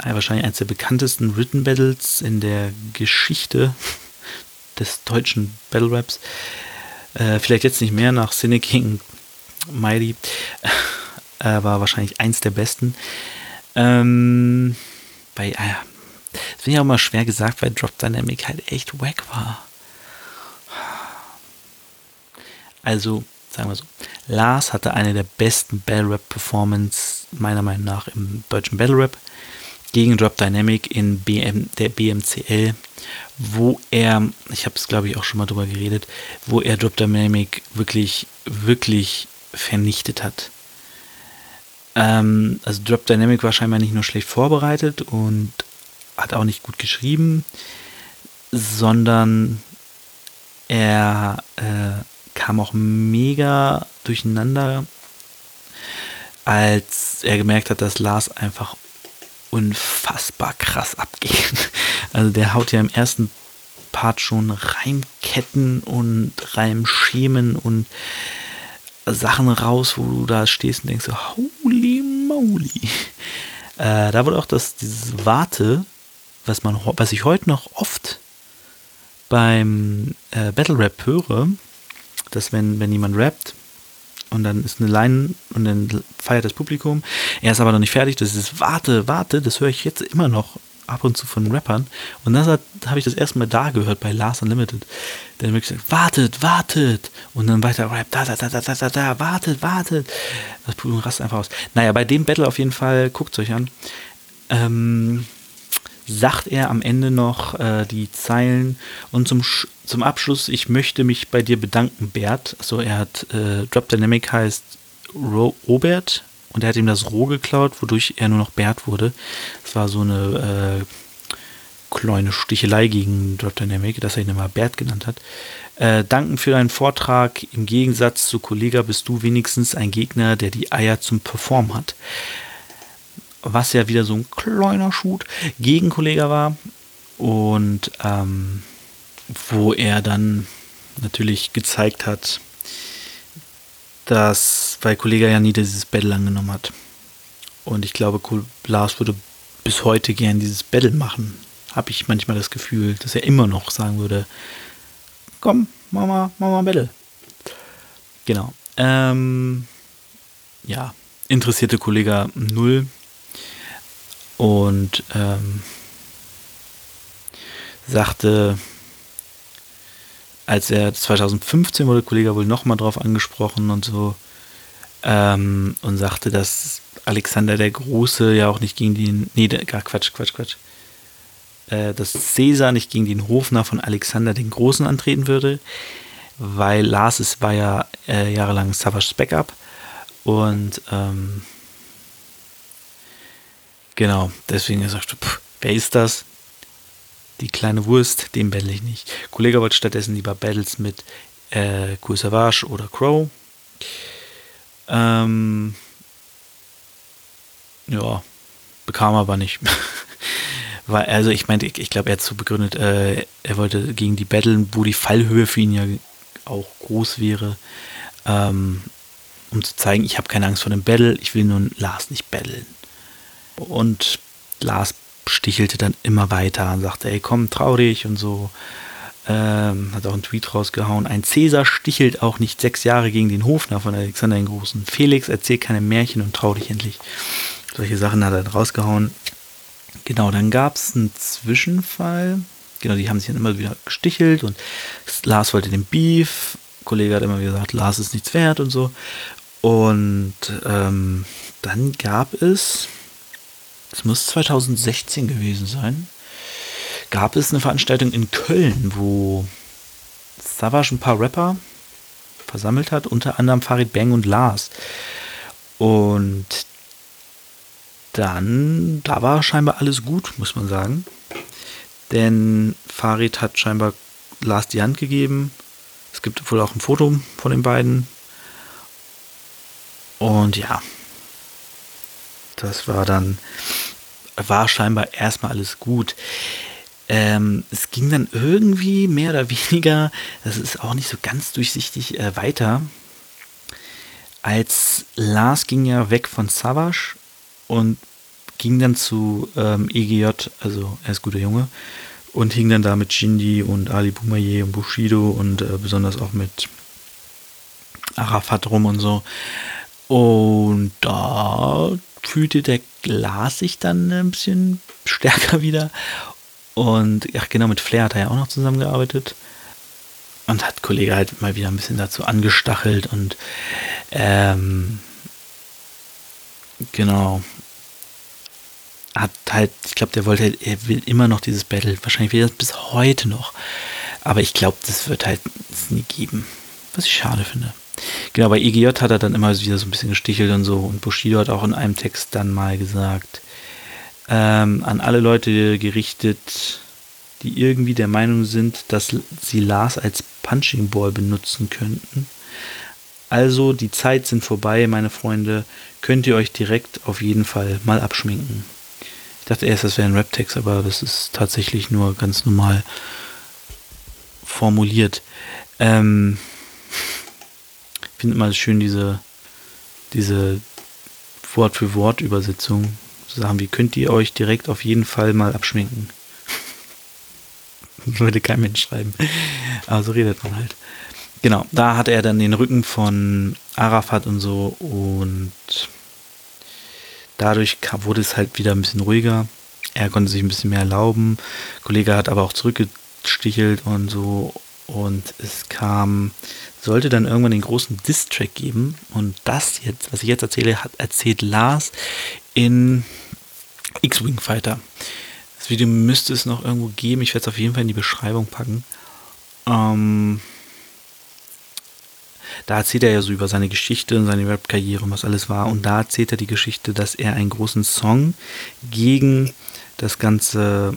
[0.05, 3.75] wahrscheinlich eines der bekanntesten Written Battles in der Geschichte
[4.79, 6.21] des deutschen Battle Raps.
[7.15, 9.01] Äh, vielleicht jetzt nicht mehr nach Cynic King
[9.71, 10.15] Mighty.
[11.39, 12.95] Äh, war wahrscheinlich eins der besten.
[13.75, 14.75] Ähm,
[15.35, 15.55] bei, äh,
[16.33, 19.66] das finde ich auch immer schwer gesagt, weil Drop Dynamic halt echt wack war.
[22.87, 23.85] Also, sagen wir so,
[24.29, 29.17] Lars hatte eine der besten Battle Rap Performance meiner Meinung nach im deutschen Battle Rap
[29.91, 32.75] gegen Drop Dynamic in BM, der BMCL,
[33.39, 36.07] wo er, ich habe es glaube ich auch schon mal drüber geredet,
[36.47, 40.53] wo er Drop Dynamic wirklich, wirklich vernichtet hat.
[41.97, 45.53] Ähm, also Drop Dynamic war scheinbar nicht nur schlecht vorbereitet und
[46.17, 47.45] hat auch nicht gut geschrieben,
[48.53, 49.61] sondern
[50.69, 52.05] er äh,
[52.37, 54.85] kam auch mega durcheinander,
[56.45, 58.77] als er gemerkt hat, dass Lars einfach
[59.51, 61.33] unfassbar krass abgeht.
[62.13, 63.31] Also der haut ja im ersten
[63.93, 67.85] Part schon Reimketten und Reimschemen und
[69.05, 72.71] Sachen raus, wo du da stehst und denkst holy moly.
[73.77, 75.85] Äh, da wurde auch das, dieses Warte,
[76.47, 78.19] was man, was ich heute noch oft
[79.29, 81.49] beim äh, Battle Rap höre,
[82.31, 83.55] dass wenn, wenn jemand rappt
[84.31, 87.03] und dann ist eine Line und dann feiert das Publikum,
[87.43, 90.29] er ist aber noch nicht fertig, das ist Warte, Warte, das höre ich jetzt immer
[90.29, 91.87] noch ab und zu von Rappern.
[92.25, 94.87] Und das habe ich das erste Mal da gehört bei Last Unlimited.
[95.41, 97.11] Der wirklich sagt, wartet, wartet.
[97.35, 100.09] Und dann weiter Rap, da, da, da, da, da, da, wartet, wartet.
[100.65, 101.49] Das Publikum rastet einfach aus.
[101.75, 103.69] Naja, bei dem Battle auf jeden Fall, guckt es euch an.
[104.49, 105.27] Ähm,
[106.07, 108.79] sagt er am Ende noch äh, die Zeilen
[109.11, 109.43] und zum,
[109.85, 112.57] zum Abschluss, ich möchte mich bei dir bedanken, Bert.
[112.59, 114.63] Also er hat, äh, Drop Dynamic heißt
[115.15, 119.13] Ro Robert und er hat ihm das Roh geklaut, wodurch er nur noch Bert wurde.
[119.63, 124.77] Das war so eine äh, kleine Stichelei gegen Drop Dynamic, dass er ihn immer Bert
[124.77, 125.17] genannt hat.
[125.77, 127.47] Äh, danken für deinen Vortrag.
[127.53, 131.95] Im Gegensatz zu Kollega bist du wenigstens ein Gegner, der die Eier zum Perform hat
[133.53, 135.25] was ja wieder so ein kleiner Shoot
[135.59, 136.57] gegen Kollega war.
[137.19, 138.63] Und ähm,
[139.49, 140.47] wo er dann
[141.01, 142.41] natürlich gezeigt hat,
[144.05, 146.73] dass, weil Kollega ja nie dieses Battle angenommen hat.
[147.65, 148.21] Und ich glaube,
[148.67, 149.15] Lars würde
[149.65, 151.37] bis heute gern dieses Battle machen.
[151.73, 154.27] Habe ich manchmal das Gefühl, dass er immer noch sagen würde,
[155.41, 156.89] komm, mach mal Battle.
[158.25, 158.53] Genau.
[158.77, 159.67] Ähm,
[160.65, 160.95] ja,
[161.29, 162.87] interessierte Kollege null.
[164.39, 165.63] Und ähm,
[167.89, 168.59] sagte,
[170.47, 174.15] als er 2015 wurde, Kollege wohl nochmal drauf angesprochen und so,
[175.03, 180.13] ähm, und sagte, dass Alexander der Große ja auch nicht gegen den, nee, gar Quatsch,
[180.13, 180.57] Quatsch, Quatsch,
[181.69, 185.61] äh, dass Cäsar nicht gegen den Hofner von Alexander den Großen antreten würde,
[186.39, 189.53] weil Lars war ja äh, jahrelang Savage Backup
[190.25, 191.43] und ähm,
[193.97, 196.25] Genau, deswegen er sagte, pff, wer ist das?
[197.41, 199.11] Die kleine Wurst, den battle ich nicht.
[199.31, 201.05] Kollege wollte stattdessen lieber Battles mit
[201.51, 203.29] äh, Cool Savage oder Crow.
[204.89, 205.75] Ähm,
[207.87, 208.23] ja,
[208.85, 209.61] bekam aber nicht.
[210.87, 214.17] Weil, also ich meinte, ich, ich glaube, er hat so begründet, äh, er wollte gegen
[214.17, 215.85] die battlen, wo die Fallhöhe für ihn ja
[216.45, 217.57] auch groß wäre,
[218.25, 218.83] ähm,
[219.51, 222.31] um zu zeigen, ich habe keine Angst vor dem Battle, ich will nun Lars nicht
[222.31, 222.67] battlen.
[223.57, 224.19] Und
[224.61, 224.95] Lars
[225.29, 228.51] stichelte dann immer weiter und sagte, ey, komm, traurig und so.
[229.29, 231.07] Ähm, hat auch einen Tweet rausgehauen.
[231.07, 234.85] Ein Cäsar stichelt auch nicht sechs Jahre gegen den Hofner von Alexander den Großen.
[234.87, 237.01] Felix erzählt keine Märchen und trau dich endlich.
[237.77, 239.11] Solche Sachen hat er dann rausgehauen.
[240.05, 242.41] Genau, dann gab es einen Zwischenfall.
[242.81, 244.57] Genau, die haben sich dann immer wieder gestichelt und
[245.25, 246.57] Lars wollte den Beef.
[246.85, 248.93] Kollege hat immer wieder gesagt, Lars ist nichts wert und so.
[249.61, 250.35] Und
[250.65, 251.25] ähm,
[251.63, 252.87] dann gab es
[253.97, 256.07] es muss 2016 gewesen sein,
[257.09, 259.47] gab es eine Veranstaltung in Köln, wo
[260.39, 261.57] Savage ein paar Rapper
[262.47, 264.69] versammelt hat, unter anderem Farid Bang und Lars.
[265.79, 266.47] Und
[268.13, 271.07] dann, da war scheinbar alles gut, muss man sagen.
[272.13, 273.95] Denn Farid hat scheinbar
[274.41, 275.53] Lars die Hand gegeben.
[276.13, 278.07] Es gibt wohl auch ein Foto von den beiden.
[280.19, 280.83] Und ja,
[282.57, 283.39] das war dann,
[284.37, 286.15] war scheinbar erstmal alles gut.
[287.09, 290.11] Ähm, es ging dann irgendwie mehr oder weniger,
[290.45, 292.83] das ist auch nicht so ganz durchsichtig, äh, weiter.
[294.43, 297.17] Als Lars ging ja weg von Savage
[297.67, 297.99] und
[298.59, 301.69] ging dann zu ähm, EGJ, also er ist guter Junge,
[302.33, 306.33] und hing dann da mit Shindy und Ali Boumaier und Bushido und äh, besonders auch
[306.33, 306.69] mit
[308.15, 309.23] Arafat rum und so.
[310.09, 311.91] Und da
[312.27, 315.91] fühlte der Glas sich dann ein bisschen stärker wieder.
[316.75, 319.35] Und ja, genau, mit Flair hat er ja auch noch zusammengearbeitet.
[320.47, 323.37] Und hat Kollege halt mal wieder ein bisschen dazu angestachelt und
[324.13, 325.01] ähm,
[326.93, 327.43] genau.
[329.15, 331.97] Hat halt, ich glaube, der wollte, er will immer noch dieses Battle.
[332.03, 333.55] Wahrscheinlich will er das bis heute noch.
[334.23, 335.41] Aber ich glaube, das wird halt
[335.89, 336.47] nie geben.
[336.95, 337.73] Was ich schade finde.
[338.33, 340.79] Genau, bei EGJ hat er dann immer wieder so ein bisschen gestichelt und so.
[340.79, 343.41] Und Bushido hat auch in einem Text dann mal gesagt,
[344.29, 346.81] ähm, an alle Leute gerichtet,
[347.43, 352.27] die irgendwie der Meinung sind, dass sie Lars als Punching Ball benutzen könnten.
[353.29, 355.65] Also, die Zeit sind vorbei, meine Freunde.
[356.01, 358.65] Könnt ihr euch direkt auf jeden Fall mal abschminken.
[359.41, 362.85] Ich dachte erst, das wäre ein Rap-Text, aber das ist tatsächlich nur ganz normal
[364.45, 365.23] formuliert.
[365.79, 366.39] Ähm,
[368.19, 369.21] finde immer schön diese,
[370.13, 370.61] diese
[371.55, 372.97] Wort für Wort Übersetzung.
[373.27, 376.11] So Sachen wie könnt ihr euch direkt auf jeden Fall mal abschminken.
[378.05, 379.15] Würde kein Mensch schreiben.
[379.87, 380.77] Aber so redet man halt.
[381.43, 385.53] Genau, da hatte er dann den Rücken von Arafat und so und
[387.37, 389.47] dadurch wurde es halt wieder ein bisschen ruhiger.
[389.95, 391.37] Er konnte sich ein bisschen mehr erlauben.
[391.77, 394.55] Der Kollege hat aber auch zurückgestichelt und so
[394.87, 396.31] und es kam,
[396.87, 398.95] sollte dann irgendwann den großen Diss-Track geben.
[399.13, 401.93] Und das jetzt, was ich jetzt erzähle, hat erzählt Lars
[402.55, 403.05] in
[404.01, 404.81] X-Wing Fighter.
[405.59, 407.23] Das Video müsste es noch irgendwo geben.
[407.23, 408.85] Ich werde es auf jeden Fall in die Beschreibung packen.
[409.67, 410.41] Ähm,
[412.67, 415.67] da erzählt er ja so über seine Geschichte und seine Rap-Karriere und was alles war.
[415.67, 418.35] Und da erzählt er die Geschichte, dass er einen großen Song
[418.91, 419.53] gegen
[419.97, 420.97] das ganze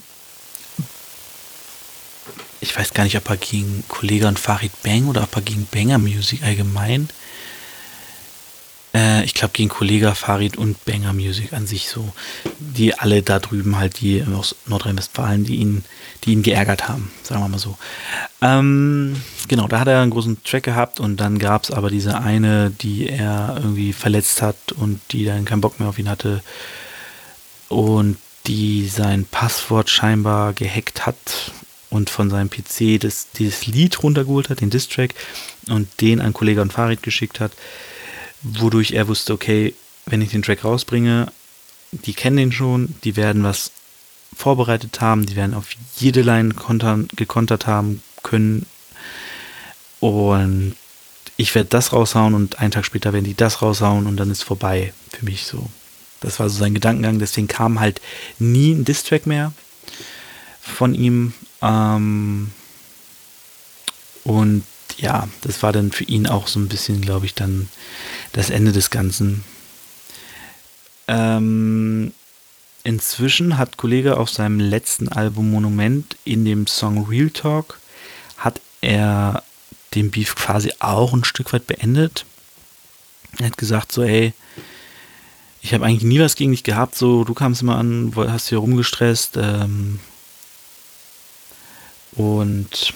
[2.62, 5.66] ich weiß gar nicht, ob er gegen Kollege und Farid Bang oder ob er gegen
[5.66, 7.10] Banger Music allgemein.
[8.94, 12.12] Äh, ich glaube gegen Kollege Farid und Banger Music an sich so.
[12.60, 15.84] Die alle da drüben halt, die aus Nordrhein-Westfalen, die ihn,
[16.24, 17.78] die ihn geärgert haben, sagen wir mal so.
[18.42, 19.16] Ähm,
[19.48, 22.72] genau, da hat er einen großen Track gehabt und dann gab es aber diese eine,
[22.72, 26.42] die er irgendwie verletzt hat und die dann keinen Bock mehr auf ihn hatte.
[27.70, 31.52] Und die sein Passwort scheinbar gehackt hat
[31.90, 35.16] und von seinem PC das, dieses Lied runtergeholt hat, den Distrack,
[35.70, 37.52] und den an Kollege und Farid geschickt hat,
[38.42, 39.74] wodurch er wusste, okay,
[40.06, 41.32] wenn ich den Track rausbringe,
[41.92, 43.72] die kennen den schon, die werden was
[44.36, 45.68] vorbereitet haben, die werden auf
[45.98, 48.66] jede Line kontern, gekontert haben können
[50.00, 50.76] und
[51.38, 54.44] ich werde das raushauen und einen Tag später werden die das raushauen und dann ist
[54.44, 55.70] vorbei für mich so.
[56.22, 58.02] Das war so sein Gedankengang, deswegen kam halt
[58.40, 59.54] nie ein Distrack mehr
[60.62, 62.52] von ihm ähm,
[64.24, 64.64] und
[64.98, 67.70] ja, das war dann für ihn auch so ein bisschen, glaube ich, dann
[68.34, 69.44] das Ende des Ganzen.
[71.08, 72.14] Ähm,
[72.84, 77.80] inzwischen hat Kollege auf seinem letzten Album Monument in dem Song Real Talk
[78.38, 79.44] hat er
[79.96, 82.26] den Beef quasi auch ein Stück weit beendet.
[83.40, 84.34] Er hat gesagt so, ey,
[85.62, 88.60] ich habe eigentlich nie was gegen dich gehabt, so, du kamst immer an, hast hier
[88.60, 90.00] rumgestresst, ähm,
[92.14, 92.94] und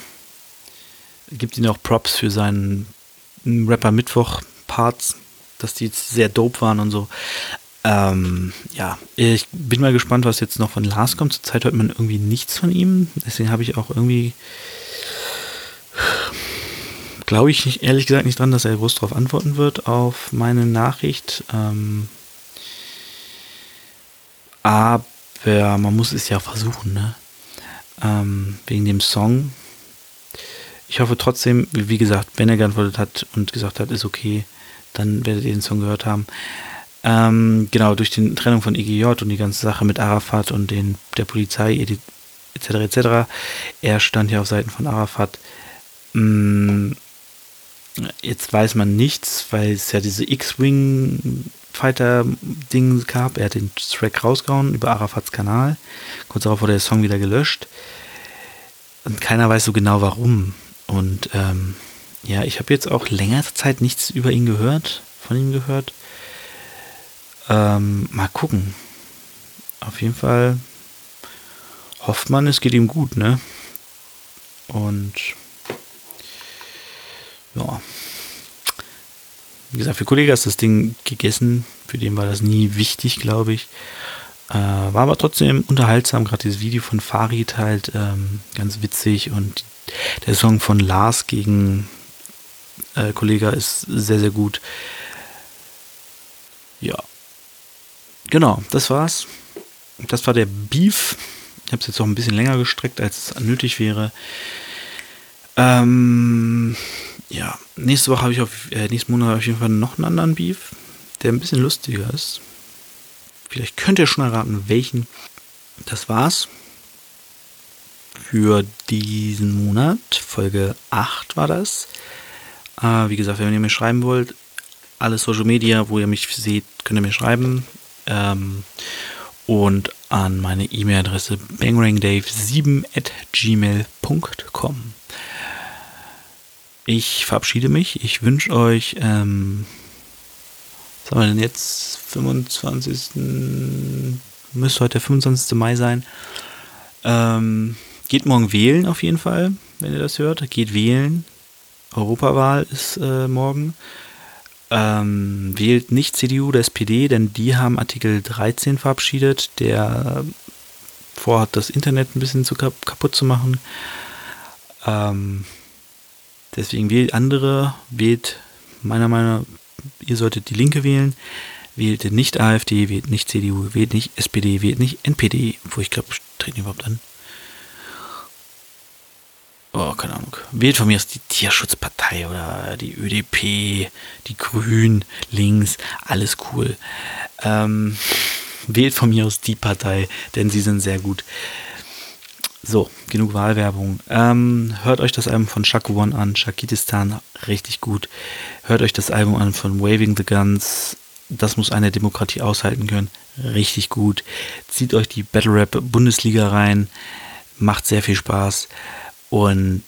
[1.31, 2.87] gibt ihm auch Props für seinen
[3.45, 5.15] Rapper Mittwoch Parts,
[5.59, 7.07] dass die jetzt sehr dope waren und so.
[7.83, 11.33] Ähm, ja, ich bin mal gespannt, was jetzt noch von Lars kommt.
[11.33, 13.07] Zurzeit hört man irgendwie nichts von ihm.
[13.25, 14.33] Deswegen habe ich auch irgendwie,
[17.25, 20.65] glaube ich nicht, ehrlich gesagt nicht dran, dass er groß darauf antworten wird auf meine
[20.65, 21.43] Nachricht.
[21.53, 22.07] Ähm,
[24.63, 25.03] aber
[25.45, 27.15] man muss es ja versuchen, ne?
[28.01, 29.51] Ähm, wegen dem Song.
[30.87, 34.45] Ich hoffe trotzdem, wie gesagt, wenn er geantwortet hat und gesagt hat, ist okay,
[34.93, 36.27] dann werdet ihr den Song gehört haben.
[37.03, 40.95] Ähm, genau, durch die Trennung von EGJ und die ganze Sache mit Arafat und den,
[41.17, 42.75] der Polizei etc.
[42.75, 43.29] etc.
[43.81, 45.37] Er stand ja auf Seiten von Arafat.
[46.13, 46.91] Mm,
[48.21, 53.37] jetzt weiß man nichts, weil es ja diese X-Wing Fighter-Ding gab.
[53.37, 55.77] Er hat den Track rausgehauen über Arafats Kanal.
[56.29, 57.67] Kurz darauf wurde der Song wieder gelöscht.
[59.05, 60.53] Und keiner weiß so genau warum.
[60.87, 61.75] Und ähm,
[62.23, 65.93] ja, ich habe jetzt auch längere Zeit nichts über ihn gehört, von ihm gehört.
[67.49, 68.73] Ähm, mal gucken.
[69.81, 70.57] Auf jeden Fall
[72.01, 73.39] hofft man, es geht ihm gut, ne?
[74.67, 75.13] Und
[77.55, 77.81] ja,
[79.73, 81.65] wie gesagt, für Kollege ist das Ding gegessen.
[81.87, 83.67] Für den war das nie wichtig, glaube ich.
[84.49, 86.25] Äh, war aber trotzdem unterhaltsam.
[86.25, 89.31] Gerade dieses Video von Farid halt ähm, ganz witzig.
[89.31, 89.65] Und
[90.27, 91.89] der Song von Lars gegen
[92.95, 94.61] äh, Kollega ist sehr, sehr gut.
[96.79, 97.01] Ja.
[98.29, 99.25] genau, das war's.
[99.97, 101.17] Das war der Beef.
[101.65, 104.11] Ich habe es jetzt auch ein bisschen länger gestreckt, als es nötig wäre.
[105.55, 106.75] Ähm,
[107.33, 110.35] ja, nächste Woche habe ich auf, äh, nächsten Monat auf jeden Fall noch einen anderen
[110.35, 110.69] Beef,
[111.21, 112.41] der ein bisschen lustiger ist.
[113.49, 115.07] Vielleicht könnt ihr schon erraten, welchen.
[115.85, 116.47] Das war's
[118.29, 119.97] für diesen Monat.
[120.11, 121.87] Folge 8 war das.
[122.81, 124.35] Äh, wie gesagt, wenn ihr mir schreiben wollt,
[124.99, 127.65] alle Social Media, wo ihr mich seht, könnt ihr mir schreiben.
[128.05, 128.63] Ähm,
[129.47, 134.93] und an meine E-Mail-Adresse bangrangdave7 at gmail.com.
[136.85, 138.03] Ich verabschiede mich.
[138.03, 139.65] Ich wünsche euch, ähm,
[141.03, 141.97] was haben wir denn jetzt?
[142.07, 143.11] 25.
[144.53, 145.57] Müsste heute der 25.
[145.57, 146.05] Mai sein.
[147.05, 147.77] Ähm,
[148.09, 150.49] geht morgen wählen auf jeden Fall, wenn ihr das hört.
[150.49, 151.25] Geht wählen.
[151.95, 153.75] Europawahl ist äh, morgen.
[154.69, 160.25] Ähm, wählt nicht CDU oder SPD, denn die haben Artikel 13 verabschiedet, der
[161.15, 163.59] vorhat, das Internet ein bisschen zu kap kaputt zu machen.
[164.85, 165.45] Ähm,
[166.55, 168.37] deswegen wählt andere, wählt
[168.81, 171.15] meiner Meinung nach, ihr solltet die Linke wählen,
[171.75, 176.09] wählt nicht AfD, wählt nicht CDU, wählt nicht SPD, wählt nicht NPD, wo ich glaube,
[176.37, 176.99] treten überhaupt an
[179.73, 183.91] oh, keine Ahnung, wählt von mir aus die Tierschutzpartei oder die ÖDP,
[184.27, 186.77] die Grünen, links, alles cool.
[187.41, 187.97] Ähm,
[188.67, 191.23] wählt von mir aus die Partei, denn sie sind sehr gut.
[192.65, 193.99] So, genug Wahlwerbung.
[194.09, 198.07] Ähm, hört euch das Album von Shaq One an, Shakitistan, richtig gut.
[198.63, 200.95] Hört euch das Album an von Waving the Guns,
[201.27, 203.09] das muss eine Demokratie aushalten können,
[203.43, 204.23] richtig gut.
[204.69, 206.87] Zieht euch die Battle Rap Bundesliga rein,
[207.57, 208.69] macht sehr viel Spaß.
[209.29, 209.83] Und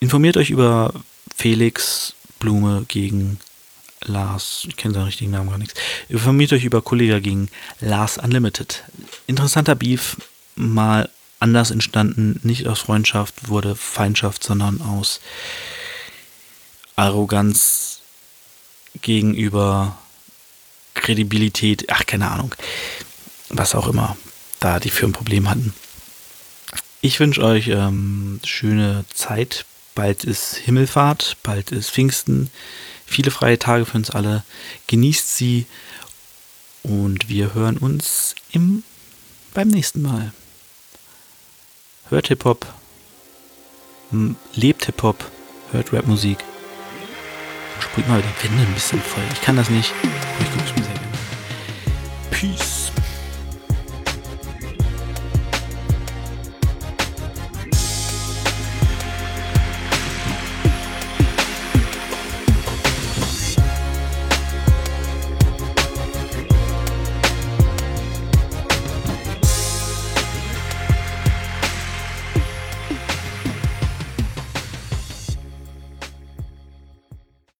[0.00, 0.94] informiert euch über
[1.36, 3.38] Felix Blume gegen
[4.06, 5.74] Lars, ich kenne seinen richtigen Namen gar nichts.
[6.08, 7.48] Informiert euch über Kollega gegen
[7.80, 8.84] Lars Unlimited.
[9.26, 10.16] Interessanter Beef,
[10.56, 11.08] mal
[11.40, 15.20] anders entstanden, nicht aus Freundschaft wurde Feindschaft, sondern aus
[16.96, 18.00] Arroganz
[19.02, 19.98] gegenüber
[20.94, 22.54] Kredibilität, ach keine Ahnung,
[23.50, 24.16] was auch immer
[24.60, 25.74] da die für ein Problem hatten.
[27.02, 29.66] Ich wünsche euch ähm, schöne Zeit.
[29.94, 32.50] Bald ist Himmelfahrt, bald ist Pfingsten.
[33.06, 34.44] Viele freie Tage für uns alle.
[34.86, 35.66] Genießt sie
[36.82, 38.82] und wir hören uns im,
[39.54, 40.32] beim nächsten Mal.
[42.10, 42.66] Hört Hip-Hop,
[44.54, 45.30] lebt Hip-Hop,
[45.72, 46.38] hört Rap-Musik.
[47.80, 49.24] Sprüht mal die Wände ein bisschen voll.
[49.32, 51.18] Ich kann das nicht, aber ich gucke es mir sehr gerne.
[52.30, 52.73] Peace.